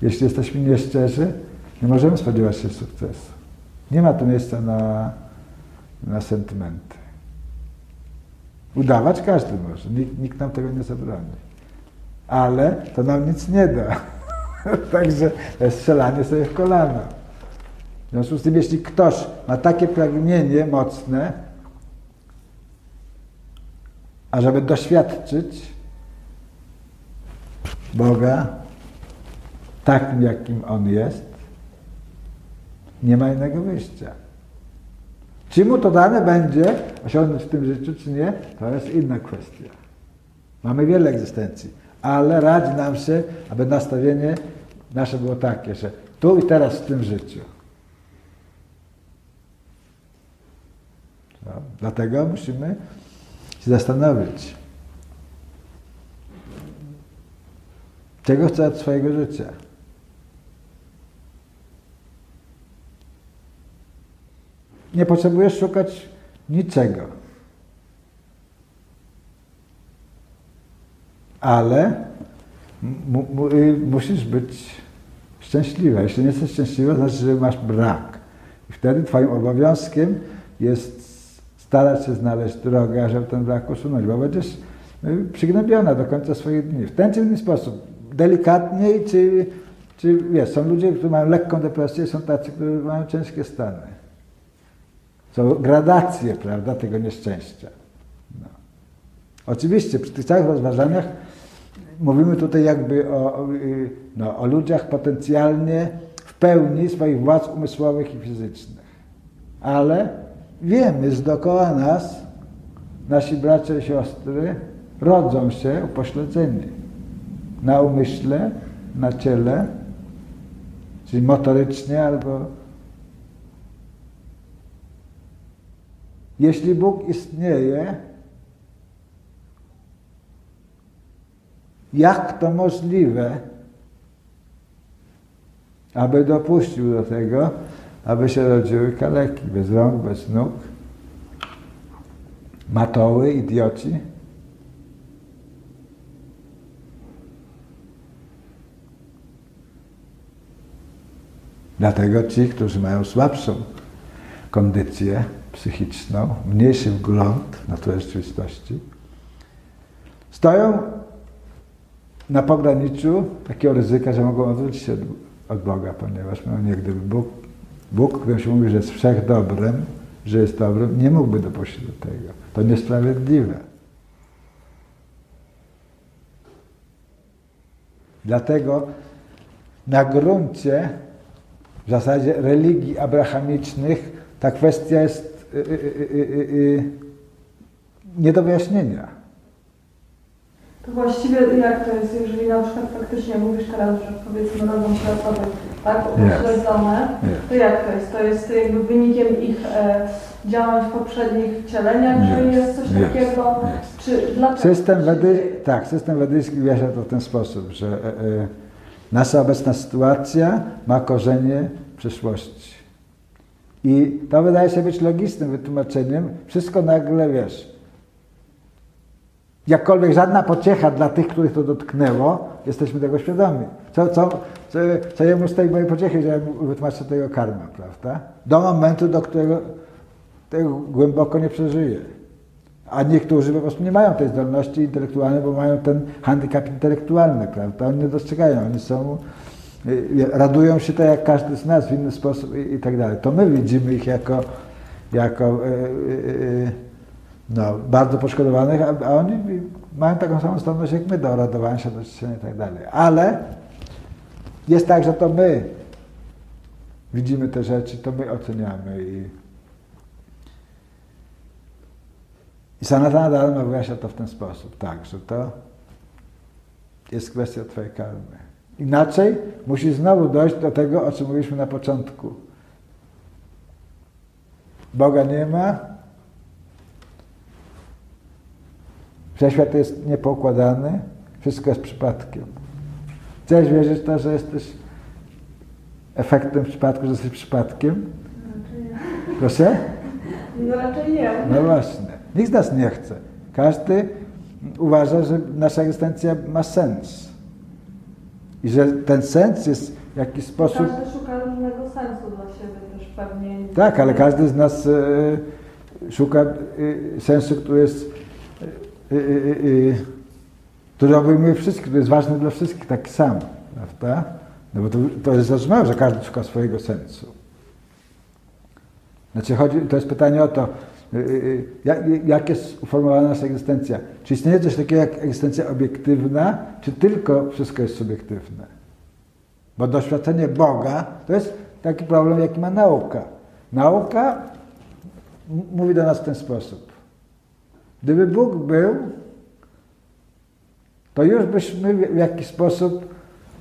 Jeśli 0.02 0.24
jesteśmy 0.24 0.60
nieszczerzy, 0.60 1.32
nie 1.82 1.88
możemy 1.88 2.16
spodziewać 2.16 2.56
się 2.56 2.68
sukcesu. 2.68 3.32
Nie 3.90 4.02
ma 4.02 4.12
tu 4.12 4.26
miejsca 4.26 4.60
na, 4.60 5.10
na 6.06 6.20
sentymenty. 6.20 6.94
Udawać 8.74 9.22
każdy 9.22 9.52
może, 9.68 9.90
nikt, 9.90 10.18
nikt 10.18 10.40
nam 10.40 10.50
tego 10.50 10.70
nie 10.70 10.82
zabroni. 10.82 11.44
Ale 12.28 12.76
to 12.96 13.02
nam 13.02 13.26
nic 13.26 13.48
nie 13.48 13.68
da. 13.68 14.00
Także 14.92 15.30
jest 15.60 15.78
strzelanie 15.78 16.24
sobie 16.24 16.44
w 16.44 16.54
kolano. 16.54 17.00
W 18.06 18.10
związku 18.10 18.36
z 18.36 18.42
tym, 18.42 18.54
jeśli 18.54 18.78
ktoś 18.78 19.26
ma 19.48 19.56
takie 19.56 19.88
pragnienie 19.88 20.66
mocne, 20.66 21.32
ażeby 24.34 24.60
doświadczyć 24.60 25.62
Boga 27.94 28.46
takim, 29.84 30.22
jakim 30.22 30.64
On 30.68 30.88
jest, 30.88 31.24
nie 33.02 33.16
ma 33.16 33.32
innego 33.32 33.62
wyjścia. 33.62 34.10
Czy 35.50 35.64
mu 35.64 35.78
to 35.78 35.90
dane 35.90 36.20
będzie 36.20 36.74
osiągnąć 37.06 37.42
w 37.42 37.48
tym 37.48 37.64
życiu, 37.64 37.94
czy 37.94 38.10
nie, 38.10 38.32
to 38.58 38.70
jest 38.70 38.94
inna 38.94 39.18
kwestia. 39.18 39.70
Mamy 40.62 40.86
wiele 40.86 41.10
egzystencji, 41.10 41.70
ale 42.02 42.40
radzi 42.40 42.76
nam 42.76 42.96
się, 42.96 43.22
aby 43.50 43.66
nastawienie 43.66 44.34
nasze 44.94 45.18
było 45.18 45.36
takie, 45.36 45.74
że 45.74 45.90
tu 46.20 46.38
i 46.38 46.42
teraz 46.42 46.78
w 46.78 46.86
tym 46.86 47.02
życiu. 47.02 47.40
No, 51.46 51.52
dlatego 51.80 52.26
musimy 52.26 52.76
się 53.64 53.70
zastanowić, 53.70 54.54
czego 58.22 58.48
chcę 58.48 58.66
od 58.66 58.76
swojego 58.76 59.12
życia. 59.12 59.44
Nie 64.94 65.06
potrzebujesz 65.06 65.58
szukać 65.58 66.08
niczego. 66.48 67.00
Ale 71.40 72.04
y, 73.52 73.76
musisz 73.86 74.24
być 74.24 74.70
szczęśliwa. 75.40 76.02
Jeśli 76.02 76.22
nie 76.22 76.30
jesteś 76.30 76.52
szczęśliwa, 76.52 76.94
znaczy, 76.94 77.14
że 77.14 77.34
masz 77.34 77.56
brak. 77.56 78.18
I 78.70 78.72
wtedy 78.72 79.02
twoim 79.02 79.30
obowiązkiem 79.30 80.20
jest 80.60 81.03
starać 81.66 82.06
się 82.06 82.14
znaleźć 82.14 82.56
drogę, 82.56 83.10
żeby 83.10 83.26
ten 83.26 83.44
brak 83.44 83.70
usunąć, 83.70 84.06
bo 84.06 84.18
będziesz 84.18 84.58
y, 85.04 85.24
przygnębiona 85.32 85.94
do 85.94 86.04
końca 86.04 86.34
swoich 86.34 86.68
dni. 86.68 86.86
W 86.86 86.94
ten 86.94 87.12
czy 87.12 87.20
inny 87.20 87.36
sposób. 87.36 87.82
Delikatniej, 88.14 89.04
czy, 89.04 89.46
czy 89.96 90.18
wiesz, 90.18 90.48
są 90.48 90.68
ludzie, 90.68 90.92
którzy 90.92 91.10
mają 91.10 91.28
lekką 91.28 91.60
depresję, 91.60 92.06
są 92.06 92.22
tacy, 92.22 92.50
którzy 92.50 92.70
mają 92.70 93.06
ciężkie 93.06 93.44
stany. 93.44 93.78
Są 95.32 95.54
gradacje, 95.54 96.34
prawda, 96.34 96.74
tego 96.74 96.98
nieszczęścia. 96.98 97.68
No. 98.40 98.46
Oczywiście 99.46 99.98
przy 99.98 100.12
tych 100.12 100.24
całych 100.24 100.46
rozważaniach 100.46 101.04
mówimy 102.00 102.36
tutaj 102.36 102.64
jakby 102.64 103.10
o, 103.10 103.34
o, 103.34 103.52
y, 103.54 103.90
no, 104.16 104.38
o 104.38 104.46
ludziach 104.46 104.88
potencjalnie 104.88 105.88
w 106.24 106.34
pełni 106.34 106.88
swoich 106.88 107.20
władz 107.20 107.48
umysłowych 107.48 108.14
i 108.14 108.18
fizycznych. 108.18 108.84
Ale 109.60 110.23
wiemy, 110.62 111.12
że 111.12 111.22
dookoła 111.22 111.74
nas 111.74 112.22
nasi 113.08 113.36
bracia 113.36 113.78
i 113.78 113.82
siostry 113.82 114.54
rodzą 115.00 115.50
się 115.50 115.82
upośledzeni. 115.84 116.62
Na 117.62 117.80
umyśle, 117.80 118.50
na 118.96 119.12
ciele, 119.12 119.66
czyli 121.06 121.22
motorycznie 121.22 122.04
albo 122.04 122.40
Jeśli 126.38 126.74
Bóg 126.74 127.08
istnieje, 127.08 127.96
jak 131.92 132.38
to 132.38 132.50
możliwe, 132.50 133.38
aby 135.94 136.24
dopuścił 136.24 136.92
do 136.92 137.02
tego, 137.02 137.50
aby 138.04 138.28
się 138.28 138.48
rodziły 138.48 138.92
kaleki, 138.92 139.46
bez 139.46 139.70
rąk, 139.70 140.02
bez 140.02 140.30
nóg, 140.30 140.52
matoły, 142.72 143.32
idioci? 143.32 143.98
Dlatego 151.78 152.22
ci, 152.22 152.48
którzy 152.48 152.80
mają 152.80 153.04
słabszą 153.04 153.54
kondycję, 154.50 155.24
psychiczną, 155.52 156.34
mniejszy 156.46 156.90
wgląd 156.90 157.68
na 157.68 157.76
tę 157.76 158.00
rzeczywistości, 158.00 158.80
stoją 160.30 160.78
na 162.30 162.42
pograniczu 162.42 163.24
takiego 163.48 163.74
ryzyka, 163.74 164.12
że 164.12 164.24
mogą 164.24 164.44
odwrócić 164.44 164.82
się 164.82 164.96
od 165.48 165.62
Boga, 165.62 165.92
ponieważ 165.92 166.46
no, 166.46 166.58
nie 166.58 166.76
gdyby 166.76 167.00
Bóg, 167.00 167.43
Bóg, 167.94 168.20
którym 168.20 168.38
się 168.38 168.50
mówi, 168.50 168.68
że 168.68 168.76
jest 168.76 168.90
wszechdobrym, 168.90 169.84
że 170.26 170.38
jest 170.38 170.58
dobrym, 170.58 171.02
nie 171.02 171.10
mógłby 171.10 171.40
dopuścić 171.40 171.86
do 171.86 171.92
tego. 171.92 172.32
To 172.54 172.62
niesprawiedliwe. 172.62 173.54
Dlatego 178.24 178.86
na 179.86 180.04
gruncie 180.04 180.88
w 181.86 181.90
zasadzie 181.90 182.32
religii 182.32 182.98
abrahamicznych 182.98 184.24
ta 184.40 184.50
kwestia 184.50 185.02
jest 185.02 185.34
Y, 185.54 185.58
y, 185.58 185.62
y, 185.62 186.84
nie 188.18 188.32
do 188.32 188.42
wyjaśnienia. 188.42 189.08
To 190.86 190.92
właściwie 190.92 191.40
jak 191.58 191.84
to 191.84 191.96
jest, 191.96 192.14
jeżeli 192.20 192.48
na 192.48 192.62
przykład 192.62 192.92
faktycznie 192.98 193.38
mówisz 193.38 193.66
teraz, 193.70 194.00
że 194.00 194.12
powiedzmy 194.26 194.58
się 194.58 195.12
osoby 195.12 195.40
tak, 195.84 196.06
upośledzone, 196.06 197.08
yes. 197.22 197.48
to 197.48 197.54
jak 197.54 197.84
to 197.86 197.92
jest? 197.92 198.12
To 198.12 198.22
jest 198.22 198.52
jakby 198.64 198.82
wynikiem 198.82 199.42
ich 199.42 199.66
e, 199.76 200.08
działań 200.44 200.84
w 200.90 200.92
poprzednich 200.92 201.64
wcieleniach, 201.66 202.16
yes. 202.22 202.28
że 202.28 202.44
jest 202.44 202.76
coś 202.76 202.90
yes. 202.90 203.02
takiego? 203.02 203.60
Czy 203.98 204.34
dlaczego? 204.36 204.74
System 204.74 205.02
wedy, 205.02 205.52
tak, 205.64 205.86
system 205.86 206.18
wedyjski 206.18 206.56
wyjaśnia 206.56 206.88
to 206.88 207.02
w 207.02 207.08
ten 207.08 207.20
sposób, 207.20 207.70
że 207.70 207.86
e, 207.86 207.90
e, 207.90 208.46
nasza 209.12 209.40
obecna 209.40 209.72
sytuacja 209.72 210.60
ma 210.86 211.00
korzenie 211.00 211.68
w 211.94 211.96
przeszłości. 211.96 212.74
I 213.84 214.20
to 214.30 214.42
wydaje 214.42 214.70
się 214.70 214.82
być 214.82 215.00
logicznym 215.00 215.50
wytłumaczeniem. 215.50 216.28
Wszystko 216.46 216.82
nagle, 216.82 217.28
wiesz, 217.28 217.74
jakkolwiek 219.66 220.12
żadna 220.12 220.42
pociecha 220.42 220.90
dla 220.90 221.08
tych, 221.08 221.28
których 221.28 221.52
to 221.52 221.62
dotknęło, 221.62 222.53
jesteśmy 222.66 223.00
tego 223.00 223.18
świadomi. 223.18 223.66
Co, 223.92 224.08
co, 224.08 224.28
co, 224.68 224.78
co 225.14 225.24
jemu 225.24 225.48
z 225.48 225.54
tej 225.54 225.70
mojej 225.70 225.86
pociechy, 225.86 226.22
że 226.22 226.28
ja 226.28 226.38
wytłumaczę 226.62 227.04
tego 227.04 227.28
karma, 227.30 227.66
prawda? 227.76 228.20
Do 228.46 228.60
momentu, 228.60 229.08
do 229.08 229.22
którego 229.22 229.60
tego 230.50 230.70
głęboko 230.70 231.38
nie 231.38 231.48
przeżyje. 231.48 231.98
A 232.90 233.02
niektórzy 233.02 233.52
po 233.52 233.60
prostu 233.60 233.84
nie 233.84 233.92
mają 233.92 234.14
tej 234.14 234.28
zdolności 234.28 234.80
intelektualnej, 234.80 235.42
bo 235.42 235.52
mają 235.52 235.78
ten 235.78 236.00
handicap 236.22 236.68
intelektualny, 236.68 237.46
prawda? 237.46 237.86
Oni 237.86 237.98
nie 237.98 238.08
dostrzegają, 238.08 238.66
oni 238.66 238.80
są, 238.80 239.16
y, 239.86 240.26
radują 240.32 240.78
się 240.78 240.92
tak 240.92 241.06
jak 241.06 241.24
każdy 241.24 241.56
z 241.56 241.66
nas 241.66 241.88
w 241.88 241.92
inny 241.92 242.12
sposób 242.12 242.56
i, 242.56 242.74
i 242.74 242.78
tak 242.78 242.98
dalej. 242.98 243.16
To 243.22 243.32
my 243.32 243.50
widzimy 243.50 243.94
ich 243.94 244.06
jako, 244.06 244.40
jako 245.12 245.60
yy, 245.64 246.14
yy, 246.16 246.72
no, 247.50 247.78
bardzo 247.88 248.18
poszkodowanych, 248.18 248.82
a, 248.82 249.06
a, 249.06 249.14
oni 249.14 249.32
mają 249.94 250.16
taką 250.18 250.40
samą 250.40 250.58
zdolność 250.58 250.92
jak 250.92 251.06
my 251.06 251.18
do 251.18 251.36
radowania 251.36 251.78
się, 251.78 251.90
do 251.90 252.04
czyszczenia 252.04 252.36
i 252.36 252.40
tak 252.40 252.56
dalej. 252.56 252.84
Ale 252.90 253.44
jest 254.68 254.86
tak, 254.86 255.04
że 255.04 255.12
to 255.12 255.28
my 255.28 255.68
widzimy 257.14 257.48
te 257.48 257.64
rzeczy, 257.64 257.96
to 257.96 258.12
my 258.12 258.32
oceniamy 258.32 259.04
i 259.04 259.28
I 262.84 262.86
Sanatana 262.86 263.30
Dharma 263.30 263.64
wyjaśnia 263.64 263.96
to 263.96 264.08
w 264.08 264.14
ten 264.14 264.28
sposób, 264.28 264.78
tak, 264.78 265.06
że 265.06 265.20
to 265.20 265.52
jest 267.12 267.30
kwestia 267.30 267.64
Twojej 267.64 267.90
karmy. 267.90 268.36
Inaczej 268.78 269.36
musisz 269.66 269.94
znowu 269.94 270.28
dojść 270.28 270.56
do 270.56 270.70
tego, 270.70 271.06
o 271.06 271.12
czym 271.12 271.26
mówiliśmy 271.26 271.56
na 271.56 271.66
początku. 271.66 272.34
Boga 274.94 275.22
nie 275.22 275.46
ma. 275.46 275.93
Wszechświat 279.34 279.74
jest 279.74 280.06
niepokładany. 280.06 281.00
Wszystko 281.40 281.70
jest 281.70 281.82
przypadkiem. 281.82 282.44
Chcesz 283.44 283.68
wierzyć 283.68 283.98
w 283.98 284.04
to, 284.04 284.18
że 284.18 284.32
jesteś 284.32 284.72
efektem 286.14 286.64
w 286.64 286.68
przypadku, 286.68 287.04
że 287.04 287.10
jesteś 287.10 287.30
przypadkiem? 287.30 288.06
Raczej 288.46 288.84
nie. 288.84 289.38
Proszę? 289.38 289.76
No 290.60 290.76
raczej 290.76 291.12
nie. 291.12 291.30
No 291.50 291.62
właśnie. 291.62 292.06
Nikt 292.34 292.50
z 292.50 292.52
nas 292.52 292.72
nie 292.72 292.90
chce. 292.90 293.14
Każdy 293.52 294.08
uważa, 294.78 295.22
że 295.22 295.38
nasza 295.56 295.82
egzystencja 295.82 296.36
ma 296.48 296.62
sens. 296.62 297.28
I 298.64 298.68
że 298.68 298.86
ten 298.86 299.22
sens 299.22 299.66
jest 299.66 299.96
w 299.96 300.16
jakiś 300.16 300.46
sposób. 300.46 300.86
Każdy 300.88 301.18
szuka 301.18 301.38
różnego 301.38 301.90
sensu 301.90 302.30
dla 302.36 302.44
siebie 302.54 302.98
też 302.98 303.08
pewnie. 303.16 303.68
Tak, 303.74 304.00
ale 304.00 304.14
każdy 304.14 304.48
z 304.48 304.56
nas 304.56 304.86
e, 304.86 304.90
szuka 306.10 306.40
e, 306.40 307.20
sensu, 307.20 307.56
który 307.56 307.80
jest. 307.80 308.13
E, 309.12 309.16
który 310.96 311.16
obejmuje 311.16 311.54
wszystkich, 311.54 311.82
który 311.82 311.98
jest 311.98 312.10
ważny 312.10 312.38
dla 312.38 312.50
wszystkich, 312.50 312.86
taki 312.86 313.10
sam. 313.10 313.38
Prawda? 313.74 314.24
No 314.74 314.82
bo 314.82 314.90
to, 314.90 314.98
to 315.22 315.34
jest 315.34 315.48
zrozumiałe, 315.48 315.86
że 315.86 315.94
każdy 315.94 316.24
szuka 316.24 316.42
swojego 316.42 316.78
sensu. 316.78 317.26
Znaczy 319.32 319.56
chodzi, 319.56 319.80
to 319.80 319.96
jest 319.96 320.08
pytanie 320.08 320.42
o 320.42 320.48
to, 320.48 320.68
Y, 321.14 321.18
y, 321.18 321.90
y, 321.90 322.20
jak 322.26 322.48
jest 322.48 322.82
uformowana 322.82 323.28
nasza 323.28 323.46
egzystencja? 323.46 323.98
Czy 324.24 324.34
istnieje 324.34 324.60
coś 324.60 324.76
takiego 324.76 325.00
jak 325.00 325.14
egzystencja 325.18 325.68
obiektywna, 325.68 326.58
czy 326.80 326.92
tylko 326.92 327.50
wszystko 327.50 327.82
jest 327.82 327.96
subiektywne? 327.96 328.66
Bo 329.78 329.86
doświadczenie 329.86 330.48
Boga 330.48 331.06
to 331.26 331.32
jest 331.32 331.54
taki 331.82 332.04
problem, 332.04 332.38
jaki 332.40 332.60
ma 332.60 332.70
nauka. 332.70 333.22
Nauka 333.72 334.42
mówi 335.72 335.94
do 335.94 336.02
nas 336.02 336.20
w 336.20 336.24
ten 336.24 336.34
sposób. 336.34 336.92
Gdyby 338.04 338.26
Bóg 338.26 338.56
był, 338.56 338.96
to 341.14 341.22
już 341.22 341.44
byśmy 341.44 341.94
w 341.94 342.16
jakiś 342.16 342.46
sposób 342.46 343.14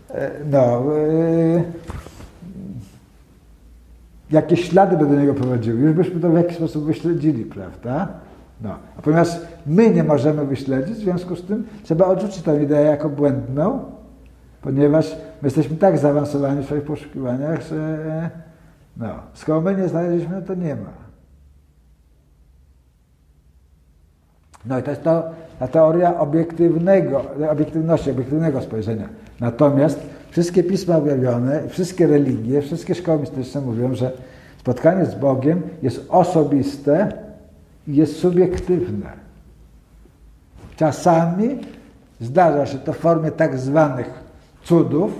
e, 0.09 0.31
no, 0.51 0.83
jakie 4.31 4.57
ślady 4.57 4.97
by 4.97 5.05
do 5.05 5.15
niego 5.15 5.33
prowadziły. 5.33 5.79
Już 5.79 5.93
byśmy 5.93 6.19
to 6.19 6.29
w 6.29 6.35
jakiś 6.35 6.57
sposób 6.57 6.85
wyśledzili, 6.85 7.45
prawda? 7.45 8.07
No. 8.61 8.75
Ponieważ 9.03 9.27
my 9.65 9.89
nie 9.89 10.03
możemy 10.03 10.45
wyśledzić, 10.45 10.95
w 10.95 10.99
związku 10.99 11.35
z 11.35 11.45
tym 11.45 11.67
trzeba 11.83 12.05
odrzucić 12.05 12.41
tę 12.41 12.63
ideę 12.63 12.85
jako 12.85 13.09
błędną, 13.09 13.85
ponieważ 14.61 15.11
my 15.11 15.47
jesteśmy 15.47 15.77
tak 15.77 15.97
zaawansowani 15.97 16.61
w 16.61 16.65
swoich 16.65 16.83
poszukiwaniach, 16.83 17.61
że 17.61 18.29
no, 18.97 19.09
skoro 19.33 19.61
my 19.61 19.75
nie 19.75 19.87
znaleźliśmy, 19.87 20.41
to 20.41 20.55
nie 20.55 20.75
ma. 20.75 21.02
No 24.65 24.79
i 24.79 24.83
to 24.83 24.89
jest 24.89 25.03
to, 25.03 25.23
ta 25.59 25.67
teoria 25.67 26.19
obiektywnego, 26.19 27.25
obiektywności, 27.51 28.11
obiektywnego 28.11 28.61
spojrzenia. 28.61 29.09
Natomiast 29.39 29.99
Wszystkie 30.33 30.63
pisma 30.63 30.97
objawione, 30.97 31.69
wszystkie 31.69 32.07
religie, 32.07 32.61
wszystkie 32.61 32.95
szkoły 32.95 33.19
mistyczne 33.19 33.61
mówią, 33.61 33.95
że 33.95 34.11
spotkanie 34.59 35.05
z 35.05 35.15
Bogiem 35.15 35.61
jest 35.81 36.05
osobiste 36.09 37.13
i 37.87 37.95
jest 37.95 38.19
subiektywne. 38.19 39.09
Czasami 40.75 41.59
zdarza 42.21 42.65
się 42.65 42.77
to 42.77 42.93
w 42.93 42.97
formie 42.97 43.31
tak 43.31 43.57
zwanych 43.57 44.09
cudów, 44.63 45.11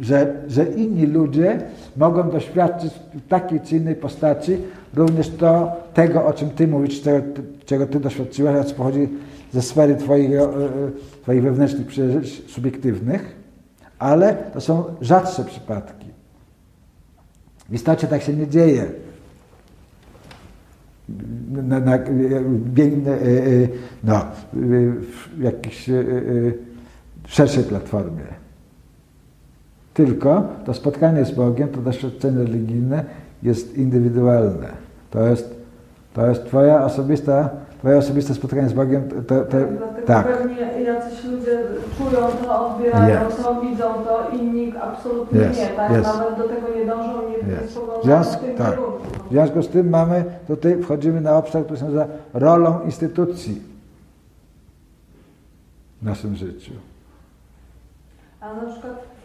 że, 0.00 0.34
że 0.48 0.64
inni 0.64 1.06
ludzie 1.06 1.60
mogą 1.96 2.30
doświadczyć 2.30 2.92
w 3.14 3.28
takiej 3.28 3.60
czy 3.60 3.76
innej 3.76 3.94
postaci 3.94 4.56
również 4.94 5.28
to, 5.30 5.76
tego, 5.94 6.26
o 6.26 6.32
czym 6.32 6.50
Ty 6.50 6.68
mówisz, 6.68 7.02
czego, 7.02 7.26
czego 7.66 7.86
Ty 7.86 8.00
doświadczyłeś, 8.00 8.56
a 8.56 8.64
co 8.64 8.74
pochodzi 8.74 9.08
ze 9.52 9.62
sfery 9.62 9.96
Twojego, 9.96 10.62
e, 10.62 10.66
e, 10.66 10.70
Twoich 11.22 11.42
wewnętrznych 11.42 11.86
przeżyć 11.86 12.50
subiektywnych, 12.50 13.36
ale 13.98 14.34
to 14.34 14.60
są 14.60 14.84
rzadsze 15.00 15.44
przypadki. 15.44 16.06
W 17.68 17.74
istocie 17.74 18.06
tak 18.06 18.22
się 18.22 18.34
nie 18.34 18.48
dzieje. 18.48 18.86
Na, 21.52 21.80
na, 21.80 21.94
e, 21.96 22.00
no, 24.04 24.24
w 24.52 25.42
jakiejś 25.42 25.90
szerszej 27.26 27.64
platformie. 27.64 28.47
Tylko 29.98 30.42
to 30.64 30.74
spotkanie 30.74 31.24
z 31.24 31.30
Bogiem, 31.30 31.68
to 31.68 31.80
doświadczenie 31.80 32.38
religijne 32.38 33.04
jest 33.42 33.76
indywidualne. 33.78 34.68
To 35.10 35.22
jest, 35.22 35.54
to 36.14 36.26
jest 36.26 36.44
Twoja 36.44 36.84
osobista 36.84 37.50
Twoje 37.78 37.98
osobiste 37.98 38.34
spotkanie 38.34 38.68
z 38.68 38.72
Bogiem 38.72 39.08
to, 39.08 39.40
to, 39.40 39.44
tak. 39.44 40.06
tak. 40.06 40.38
pewnie 40.38 40.82
jacyś 40.82 41.24
ludzie 41.24 41.58
czują 41.98 42.28
to, 42.44 42.66
odbierają 42.66 43.28
yes. 43.28 43.36
to, 43.36 43.60
widzą 43.60 43.84
to, 43.84 44.30
inni 44.40 44.72
absolutnie 44.82 45.40
yes. 45.40 45.58
nie, 45.58 45.66
tak? 45.66 45.92
Yes. 45.92 46.06
Nawet 46.06 46.38
do 46.38 46.48
tego 46.48 46.68
nie 46.76 46.86
dążą, 46.86 47.28
nie, 47.28 47.36
yes. 48.16 48.38
tym 48.40 48.56
tak. 48.56 48.78
W 49.28 49.30
związku 49.30 49.62
z 49.62 49.68
tym 49.68 49.88
mamy, 49.88 50.24
tutaj 50.46 50.82
wchodzimy 50.82 51.20
na 51.20 51.36
obszar, 51.36 51.64
który 51.64 51.78
się 51.78 51.84
nazywa 51.84 52.06
rolą 52.34 52.80
instytucji 52.84 53.62
w 56.02 56.04
naszym 56.04 56.36
życiu. 56.36 56.72
A 58.40 58.54
na 58.54 58.72
przykład... 58.72 59.17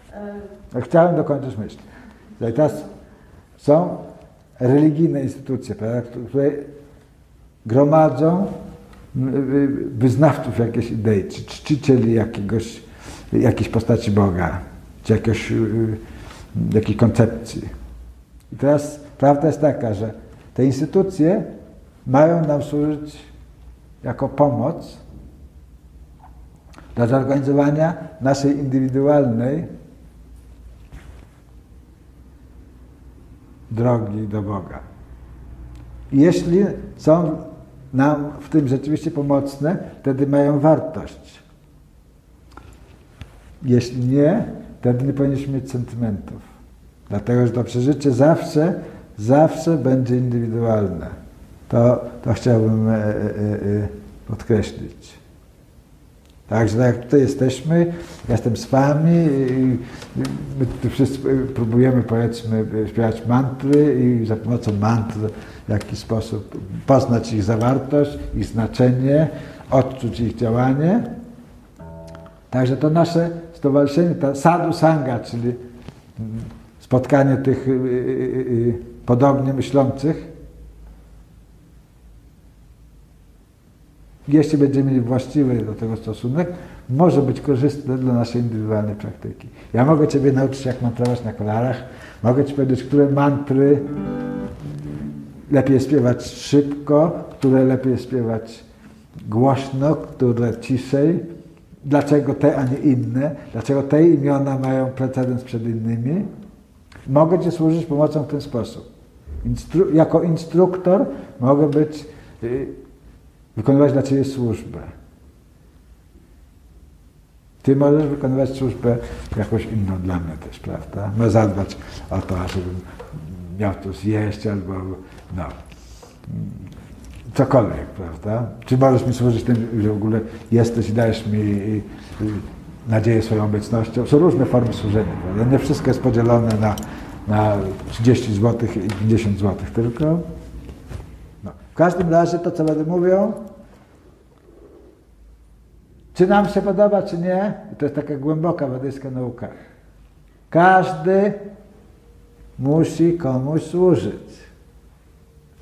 Yy... 0.76 0.82
Chciałem 0.82 1.16
dokończyć 1.16 1.58
myśl. 1.58 1.78
Teraz 2.40 2.84
są 3.58 3.98
religijne 4.60 5.24
instytucje, 5.24 5.76
które 6.30 6.52
gromadzą 7.66 8.48
wyznawców 9.98 10.60
jakiejś 10.60 10.92
idei, 10.92 11.24
czy 11.24 11.46
czcicieli 11.46 12.14
jakiegoś, 12.14 12.82
jakiejś 13.34 13.70
postaci 13.70 14.12
Boga, 14.12 14.60
czy 15.04 15.14
jakiegoś, 15.14 15.52
y, 15.52 15.98
jakiejś 16.74 16.98
koncepcji. 16.98 17.62
I 18.54 18.56
teraz 18.56 19.00
prawda 19.18 19.48
jest 19.48 19.62
taka, 19.62 19.94
że 19.94 20.14
te 20.54 20.66
instytucje 20.66 21.44
mają 22.08 22.48
nam 22.48 22.64
służyć 22.64 23.18
jako 24.04 24.30
pomoc 24.30 24.98
dla 26.96 27.08
zorganizowania 27.08 27.94
naszej 28.22 28.58
indywidualnej 28.58 29.66
drogi 33.72 34.28
do 34.28 34.42
Boga. 34.42 34.80
Jeśli 36.12 36.66
są 36.98 37.38
nam 37.94 38.32
w 38.40 38.50
tym 38.50 38.68
rzeczywiście 38.68 39.12
pomocne, 39.12 39.78
wtedy 40.02 40.28
mają 40.28 40.60
wartość. 40.60 41.44
Jeśli 43.64 44.06
nie, 44.06 44.46
wtedy 44.80 45.06
nie 45.06 45.14
powinniśmy 45.14 45.54
mieć 45.54 45.72
sentymentów. 45.72 46.42
Dlatego, 47.10 47.48
że 47.48 47.54
to 47.54 47.64
przeżycie 47.64 48.12
zawsze, 48.12 48.74
zawsze 49.18 49.78
będzie 49.78 50.18
indywidualne. 50.18 51.08
To, 51.70 52.06
to 52.24 52.34
chciałbym 52.34 52.90
e, 52.90 52.94
e, 52.96 53.06
e, 53.06 53.88
podkreślić. 54.28 55.23
Także 56.48 56.78
tak 56.78 56.86
jak 56.86 57.06
tutaj 57.06 57.20
jesteśmy, 57.20 57.86
ja 58.30 58.32
jestem 58.32 58.58
z 58.58 58.66
Wami 58.66 59.28
my 60.60 60.66
tu 60.82 60.90
wszyscy 60.90 61.20
próbujemy 61.56 62.04
powiedzmy 62.04 62.66
śpiewać 62.88 63.28
mantry 63.28 64.00
i 64.00 64.26
za 64.26 64.36
pomocą 64.36 64.72
mantr 64.82 65.16
w 65.68 65.72
jakiś 65.72 66.00
sposób 66.00 66.58
poznać 66.86 67.34
ich 67.34 67.44
zawartość, 67.44 68.18
ich 68.36 68.46
znaczenie, 68.46 69.28
odczuć 69.72 70.20
ich 70.20 70.36
działanie. 70.36 71.04
Także 72.50 72.78
to 72.78 72.90
nasze 72.90 73.30
stowarzyszenie, 73.54 74.16
ta 74.16 74.36
sadhu 74.36 74.74
sangha, 74.74 75.20
czyli 75.20 75.54
spotkanie 76.80 77.38
tych 77.38 77.68
y, 77.68 77.72
y, 77.72 77.76
y, 77.76 78.74
podobnie 79.06 79.54
myślących, 79.54 80.33
jeśli 84.28 84.58
będziemy 84.58 84.92
mieli 84.92 85.02
właściwy 85.02 85.66
do 85.66 85.74
tego 85.74 85.98
stosunek, 85.98 86.48
może 86.90 87.22
być 87.22 87.42
korzystne 87.42 87.98
dla 87.98 88.14
naszej 88.14 88.42
indywidualnej 88.42 88.96
praktyki. 88.96 89.48
Ja 89.74 89.86
mogę 89.86 90.08
Ciebie 90.08 90.32
nauczyć, 90.32 90.66
jak 90.66 90.82
mantrować 90.82 91.24
na 91.24 91.34
kolarach, 91.34 91.84
mogę 92.24 92.46
Ci 92.46 92.54
powiedzieć, 92.54 92.84
które 92.84 93.10
mantry 93.10 93.80
lepiej 95.52 95.80
śpiewać 95.80 96.26
szybko, 96.26 97.12
które 97.32 97.66
lepiej 97.66 97.98
śpiewać 97.98 98.64
głośno, 99.30 99.96
które 99.96 100.60
ciszej, 100.60 101.20
dlaczego 101.86 102.34
te, 102.34 102.58
a 102.58 102.66
nie 102.66 102.78
inne, 102.78 103.36
dlaczego 103.52 103.84
te 103.84 104.08
imiona 104.08 104.60
mają 104.60 104.86
precedens 104.88 105.44
przed 105.44 105.64
innymi. 105.64 106.26
Mogę 107.08 107.40
Ci 107.40 107.52
służyć 107.52 107.86
pomocą 107.86 108.24
w 108.24 108.28
ten 108.28 108.42
sposób. 108.42 108.94
Instru 109.46 109.94
jako 109.94 110.24
instruktor 110.24 111.06
mogę 111.40 111.70
być, 111.70 112.06
y, 112.44 112.68
wykonywać 113.58 113.94
dla 113.94 114.04
Ciebie 114.04 114.26
służbę. 114.26 114.80
Ty 117.64 117.76
możesz 117.76 118.08
wykonywać 118.08 118.50
służbę 118.50 118.98
jakąś 119.38 119.66
inną 119.66 119.98
dla 119.98 120.20
mnie 120.20 120.38
też, 120.38 120.60
prawda? 120.60 121.12
Możesz 121.18 121.34
zadbać 121.34 121.78
o 122.10 122.20
to, 122.20 122.36
żebym 122.48 122.76
miał 123.60 123.74
to 123.76 123.94
zjeść 123.94 124.48
albo 124.48 124.74
no, 125.36 125.44
cokolwiek, 127.34 127.86
prawda? 127.86 128.48
Czy 128.66 128.78
możesz 128.78 129.08
mi 129.08 129.14
służyć 129.14 129.44
tym, 129.44 129.68
że 129.82 129.90
w 129.90 129.96
ogóle 129.96 130.20
jesteś 130.52 130.90
i 130.90 130.94
dajesz 130.94 131.28
mi 131.28 131.82
nadzieję 132.90 133.22
swoją 133.22 133.46
obecnością? 133.46 134.06
Są 134.06 134.20
różne 134.20 134.46
formy 134.46 134.74
służenia, 134.74 135.14
prawda? 135.24 135.52
Nie 135.52 135.60
wszystko 135.60 135.88
jest 135.88 136.02
podzielone 136.02 136.50
na, 136.62 136.76
na 137.28 137.58
30 137.90 138.34
zł 138.34 138.70
i 138.86 138.90
50 138.90 139.40
zł, 139.40 139.56
tylko 139.74 140.06
no. 140.06 140.20
W 141.74 141.76
każdym 141.76 142.10
razie 142.10 142.40
to, 142.40 142.52
co 142.52 142.64
będę 142.64 142.84
mówią, 142.84 143.34
czy 146.14 146.28
nam 146.28 146.48
się 146.48 146.62
podoba, 146.62 147.02
czy 147.02 147.18
nie, 147.18 147.54
to 147.78 147.86
jest 147.86 147.96
taka 147.96 148.18
głęboka 148.18 148.68
wedyjska 148.68 149.12
nauka. 149.12 149.48
Każdy 150.50 151.34
musi 152.60 153.18
komuś 153.18 153.64
służyć. 153.64 154.40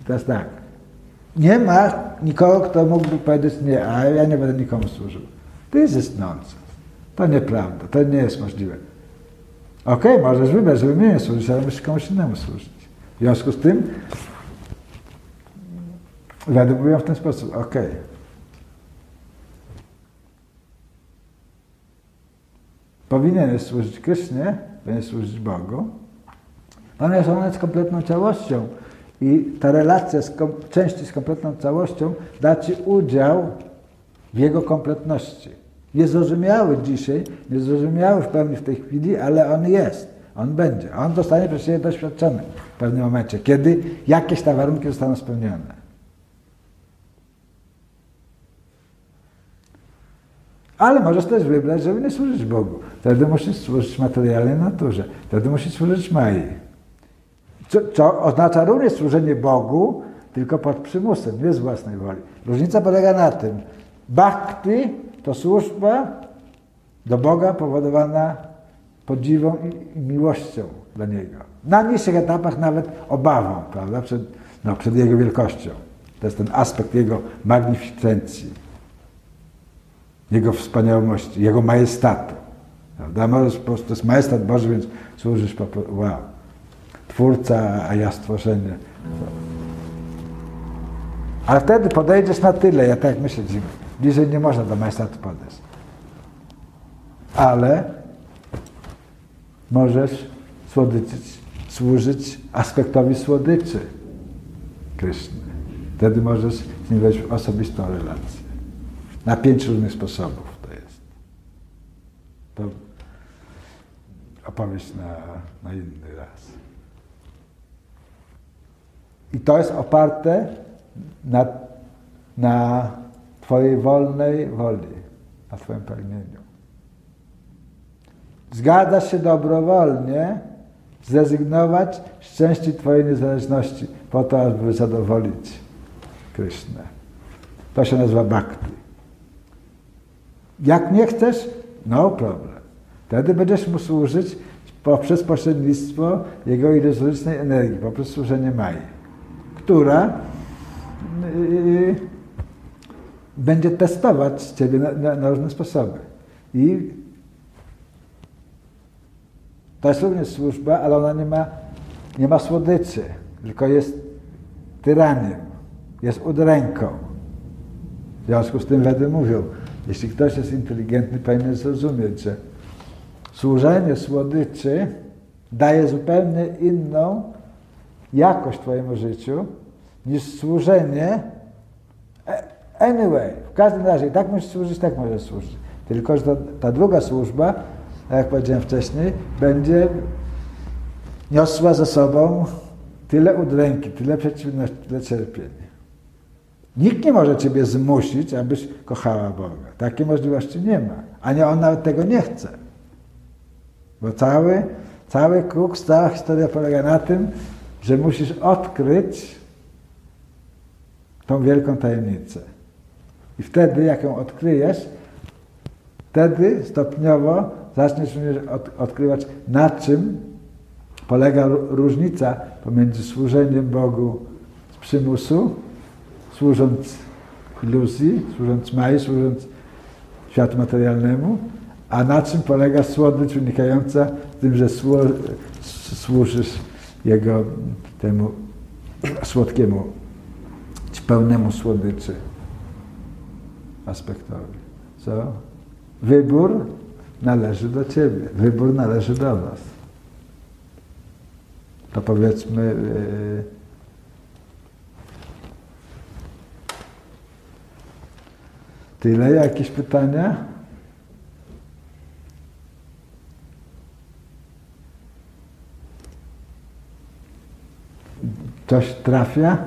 Teraz 0.05 0.25
tak. 0.25 0.45
Nie 1.35 1.59
ma 1.59 1.93
nikogo, 2.23 2.61
kto 2.69 2.85
mógłby 2.85 3.17
powiedzieć 3.17 3.53
nie, 3.61 3.87
a 3.87 4.05
ja 4.05 4.25
nie 4.25 4.37
będę 4.37 4.61
nikomu 4.61 4.87
służył. 4.87 5.21
This 5.71 5.95
is 5.95 6.17
nonsense. 6.17 6.55
To 7.15 7.27
nieprawda, 7.27 7.87
to 7.87 8.03
nie 8.03 8.17
jest 8.17 8.41
możliwe. 8.41 8.75
Okej, 9.85 10.11
okay, 10.11 10.23
możesz 10.23 10.51
wybrać, 10.51 10.79
żeby 10.79 10.95
mnie 10.95 11.07
nie 11.07 11.19
służyć, 11.19 11.49
ale 11.49 11.61
musisz 11.61 11.81
komuś 11.81 12.11
innemu 12.11 12.35
służyć. 12.35 12.69
W 13.15 13.19
związku 13.19 13.51
z 13.51 13.57
tym 13.57 13.93
Wedy 16.47 16.75
mówią 16.75 16.99
w 16.99 17.03
ten 17.03 17.15
sposób, 17.15 17.55
okej. 17.55 17.87
Okay. 17.87 17.95
Powinieneś 23.09 23.61
służyć 23.61 23.99
Krysznie, 23.99 24.57
powinieneś 24.83 25.07
służyć 25.09 25.39
Bogu, 25.39 25.87
ponieważ 26.97 27.27
ona 27.27 27.45
jest 27.45 27.59
kompletną 27.59 28.01
całością. 28.01 28.67
I 29.21 29.51
ta 29.59 29.71
relacja 29.71 30.21
z 30.21 30.33
części 30.69 31.05
z 31.05 31.11
kompletną 31.11 31.55
całością 31.55 32.13
da 32.41 32.55
Ci 32.55 32.73
udział 32.85 33.47
w 34.33 34.37
jego 34.37 34.61
kompletności. 34.61 35.49
Niezrozumiały 35.95 36.77
dzisiaj, 36.83 37.23
niezrozumiały 37.49 38.21
w 38.21 38.27
pełni 38.27 38.55
w 38.55 38.63
tej 38.63 38.75
chwili, 38.75 39.17
ale 39.17 39.53
on 39.53 39.67
jest, 39.67 40.07
on 40.35 40.49
będzie. 40.53 40.95
On 40.95 41.15
zostanie 41.15 41.47
przez 41.47 41.61
siebie 41.61 41.79
doświadczony 41.79 42.43
w 42.75 42.79
pewnym 42.79 43.03
momencie, 43.03 43.39
kiedy 43.39 43.83
jakieś 44.07 44.41
te 44.41 44.55
warunki 44.55 44.87
zostaną 44.87 45.15
spełnione. 45.15 45.80
Ale 50.81 50.99
możesz 50.99 51.25
też 51.25 51.43
wybrać, 51.43 51.83
żeby 51.83 52.01
nie 52.01 52.11
służyć 52.11 52.45
Bogu. 52.45 52.79
Wtedy 52.99 53.27
musisz 53.27 53.57
służyć 53.57 53.99
materialnej 53.99 54.57
naturze. 54.57 55.03
Wtedy 55.27 55.49
musisz 55.49 55.73
służyć 55.73 56.11
Mai. 56.11 56.43
Co, 57.69 57.79
co 57.93 58.21
oznacza 58.21 58.65
również 58.65 58.93
służenie 58.93 59.35
Bogu, 59.35 60.03
tylko 60.33 60.57
pod 60.57 60.77
przymusem, 60.77 61.43
nie 61.43 61.53
z 61.53 61.59
własnej 61.59 61.97
woli. 61.97 62.21
Różnica 62.45 62.81
polega 62.81 63.13
na 63.13 63.31
tym. 63.31 63.61
Bhakti 64.09 64.93
to 65.23 65.33
służba 65.33 66.07
do 67.05 67.17
Boga 67.17 67.53
powodowana 67.53 68.35
podziwą 69.05 69.57
i, 69.95 69.97
i 69.97 70.01
miłością 70.01 70.63
dla 70.95 71.05
Niego. 71.05 71.37
Na 71.63 71.81
niższych 71.81 72.15
etapach 72.15 72.59
nawet 72.59 72.89
obawą, 73.09 73.55
prawda, 73.71 74.01
przed, 74.01 74.21
no, 74.65 74.75
przed 74.75 74.95
Jego 74.95 75.17
wielkością. 75.17 75.69
To 76.19 76.27
jest 76.27 76.37
ten 76.37 76.47
aspekt 76.53 76.95
Jego 76.95 77.21
magnificencji, 77.45 78.53
Jego 80.31 80.53
wspaniałości, 80.53 81.41
Jego 81.41 81.61
majestatu. 81.61 82.35
Prawda? 82.97 83.27
Możesz 83.27 83.57
po 83.57 83.65
prostu, 83.65 83.87
to 83.87 83.93
jest 83.93 84.03
majestat 84.03 84.45
Boży, 84.45 84.69
więc 84.69 84.85
służysz 85.17 85.53
po 85.53 85.67
wow. 85.89 86.17
Twórca, 87.07 87.85
a 87.89 87.95
ja 87.95 88.11
stworzenie. 88.11 88.73
Ale 91.45 91.61
wtedy 91.61 91.89
podejdziesz 91.89 92.41
na 92.41 92.53
tyle, 92.53 92.87
ja 92.87 92.95
tak 92.95 93.21
myślę, 93.21 93.43
że 93.49 93.59
bliżej 93.99 94.27
nie 94.27 94.39
można 94.39 94.63
do 94.63 94.75
majestatu 94.75 95.19
podejść. 95.19 95.57
Ale 97.35 97.83
możesz 99.71 100.25
słodyczyć, 100.73 101.39
służyć 101.69 102.39
aspektowi 102.53 103.15
słodyczy 103.15 103.79
Kryszny. 104.97 105.39
Wtedy 105.97 106.21
możesz 106.21 106.53
z 106.53 106.91
nim 106.91 106.99
wejść 106.99 107.21
w 107.21 107.33
osobistą 107.33 107.87
relację. 107.87 108.40
Na 109.25 109.35
pięć 109.35 109.65
różnych 109.65 109.91
sposobów 109.91 110.57
to 110.61 110.73
jest. 110.73 111.01
To 112.55 112.63
opowieść 114.47 114.95
na, 114.95 115.17
na 115.63 115.73
inny 115.73 116.15
raz. 116.17 116.51
I 119.33 119.39
to 119.39 119.57
jest 119.57 119.71
oparte 119.71 120.47
na, 121.23 121.45
na 122.37 122.91
Twojej 123.41 123.77
wolnej 123.77 124.49
woli, 124.49 124.87
na 125.51 125.57
Twoim 125.57 125.81
pragnieniu. 125.81 126.41
Zgadzasz 128.51 129.11
się 129.11 129.19
dobrowolnie 129.19 130.39
zrezygnować 131.03 132.01
z 132.21 132.35
części 132.35 132.73
Twojej 132.73 133.05
niezależności 133.05 133.87
po 134.11 134.23
to, 134.23 134.41
aby 134.41 134.73
zadowolić 134.73 135.59
Krysznę. 136.33 136.81
To 137.73 137.85
się 137.85 137.97
nazywa 137.97 138.23
bhakti. 138.23 138.80
Jak 140.61 140.91
nie 140.91 141.07
chcesz, 141.07 141.49
no 141.85 142.09
problem. 142.09 142.61
Wtedy 143.07 143.33
będziesz 143.33 143.67
mu 143.67 143.79
służyć 143.79 144.37
poprzez 144.83 145.23
pośrednictwo 145.23 146.19
jego 146.45 146.75
iluzorycznej 146.75 147.37
energii, 147.37 147.77
poprzez 147.77 148.07
służenie 148.07 148.51
Mai 148.51 148.75
która 149.63 150.13
yy, 151.35 151.95
będzie 153.37 153.71
testować 153.71 154.43
Ciebie 154.43 154.79
na, 154.79 154.91
na, 154.91 155.15
na, 155.15 155.29
różne 155.29 155.49
sposoby. 155.49 155.99
I 156.53 156.91
to 159.81 159.89
jest 159.89 160.01
również 160.01 160.27
służba, 160.27 160.79
ale 160.79 160.97
ona 160.97 161.13
nie 161.13 161.25
ma, 161.25 161.45
nie 162.19 162.27
ma 162.27 162.39
słodyczy, 162.39 163.03
tylko 163.43 163.67
jest 163.67 163.97
tyraniem, 164.81 165.39
jest 166.01 166.21
udręką. 166.25 166.87
W 168.23 168.25
związku 168.25 168.59
z 168.59 168.65
tym 168.65 168.83
Wedy 168.83 169.07
mówią, 169.07 169.43
jeśli 169.87 170.09
ktoś 170.09 170.37
jest 170.37 170.53
inteligentny, 170.53 171.19
powinien 171.19 171.55
zrozumieć, 171.55 172.21
że 172.21 172.35
służenie 173.33 173.95
słodyczy 173.95 174.87
daje 175.51 175.87
zupełnie 175.87 176.45
inną 176.59 177.23
jakość 178.13 178.59
Twojemu 178.59 178.95
życiu 178.95 179.45
niż 180.05 180.23
służenie. 180.23 181.19
Anyway, 182.79 183.31
w 183.51 183.53
każdym 183.53 183.85
razie, 183.85 184.11
tak 184.11 184.31
musisz 184.31 184.49
służyć, 184.49 184.79
tak 184.79 184.97
możesz 184.97 185.21
służyć. 185.21 185.55
Tylko, 185.87 186.17
że 186.17 186.35
ta, 186.59 186.71
druga 186.71 187.01
służba, 187.01 187.53
tak 188.09 188.17
jak 188.17 188.29
powiedziałem 188.29 188.63
wcześniej, 188.63 189.13
będzie 189.39 189.87
niosła 191.31 191.73
ze 191.73 191.85
sobą 191.85 192.45
tyle 193.07 193.35
udręki, 193.35 193.89
tyle 193.89 194.17
przeciwności, 194.17 194.77
tyle 194.87 195.01
cierpień. 195.01 195.60
Nikt 196.77 197.05
nie 197.05 197.13
może 197.13 197.37
Ciebie 197.37 197.65
zmusić, 197.65 198.33
abyś 198.33 198.67
kochała 198.85 199.29
Boga. 199.29 199.71
Takiej 199.77 200.05
możliwości 200.05 200.61
nie 200.61 200.79
ma. 200.79 200.93
Ani 201.21 201.43
On 201.43 201.59
nawet 201.59 201.83
tego 201.83 202.03
nie 202.03 202.21
chce. 202.21 202.49
Bo 204.01 204.11
cały, 204.11 204.63
cały 205.07 205.43
kruk, 205.43 205.77
cała 205.77 206.09
historia 206.09 206.47
polega 206.47 206.83
na 206.83 206.99
tym, 206.99 207.27
że 207.81 207.97
musisz 207.97 208.31
odkryć 208.31 209.35
tą 211.27 211.43
wielką 211.43 211.77
tajemnicę. 211.77 212.39
I 213.39 213.43
wtedy, 213.43 213.83
jak 213.83 214.03
ją 214.03 214.15
odkryjesz, 214.15 214.89
wtedy 216.09 216.63
stopniowo 216.63 217.49
zaczniesz 217.75 218.17
od, 218.51 218.69
odkrywać, 218.77 219.27
na 219.47 219.69
czym 219.69 220.17
polega 221.07 221.47
różnica 221.47 222.35
pomiędzy 222.63 223.03
służeniem 223.03 223.69
Bogu 223.69 224.19
z 224.73 224.77
przymusu, 224.77 225.55
służąc 226.41 226.97
iluzji, 227.63 228.21
służąc 228.37 228.73
Mai, 228.73 228.99
służąc 228.99 229.47
światu 230.29 230.57
materialnemu, 230.57 231.37
a 231.89 232.03
na 232.03 232.21
czym 232.21 232.41
polega 232.41 232.83
słodycz 232.83 233.33
wynikająca 233.33 234.07
z 234.37 234.41
tym, 234.41 234.55
że 234.55 234.67
służysz 235.95 236.59
jego 237.05 237.43
temu 237.99 238.31
słodkiemu, 239.23 239.83
czy 240.91 241.01
pełnemu 241.01 241.51
słodyczy 241.51 242.15
aspektowi. 243.85 244.57
Co? 244.97 245.31
Wybór 246.01 246.65
należy 247.21 247.69
do 247.69 247.85
Ciebie, 247.85 248.29
wybór 248.33 248.73
należy 248.73 249.13
do 249.13 249.35
nas. 249.35 249.59
To 251.93 252.01
powiedzmy, 252.01 252.63
yy, 252.65 253.60
tyle. 259.01 259.31
Jakieś 259.31 259.71
pytania? 259.71 260.35
Coś 268.67 268.93
trafia? 268.93 269.57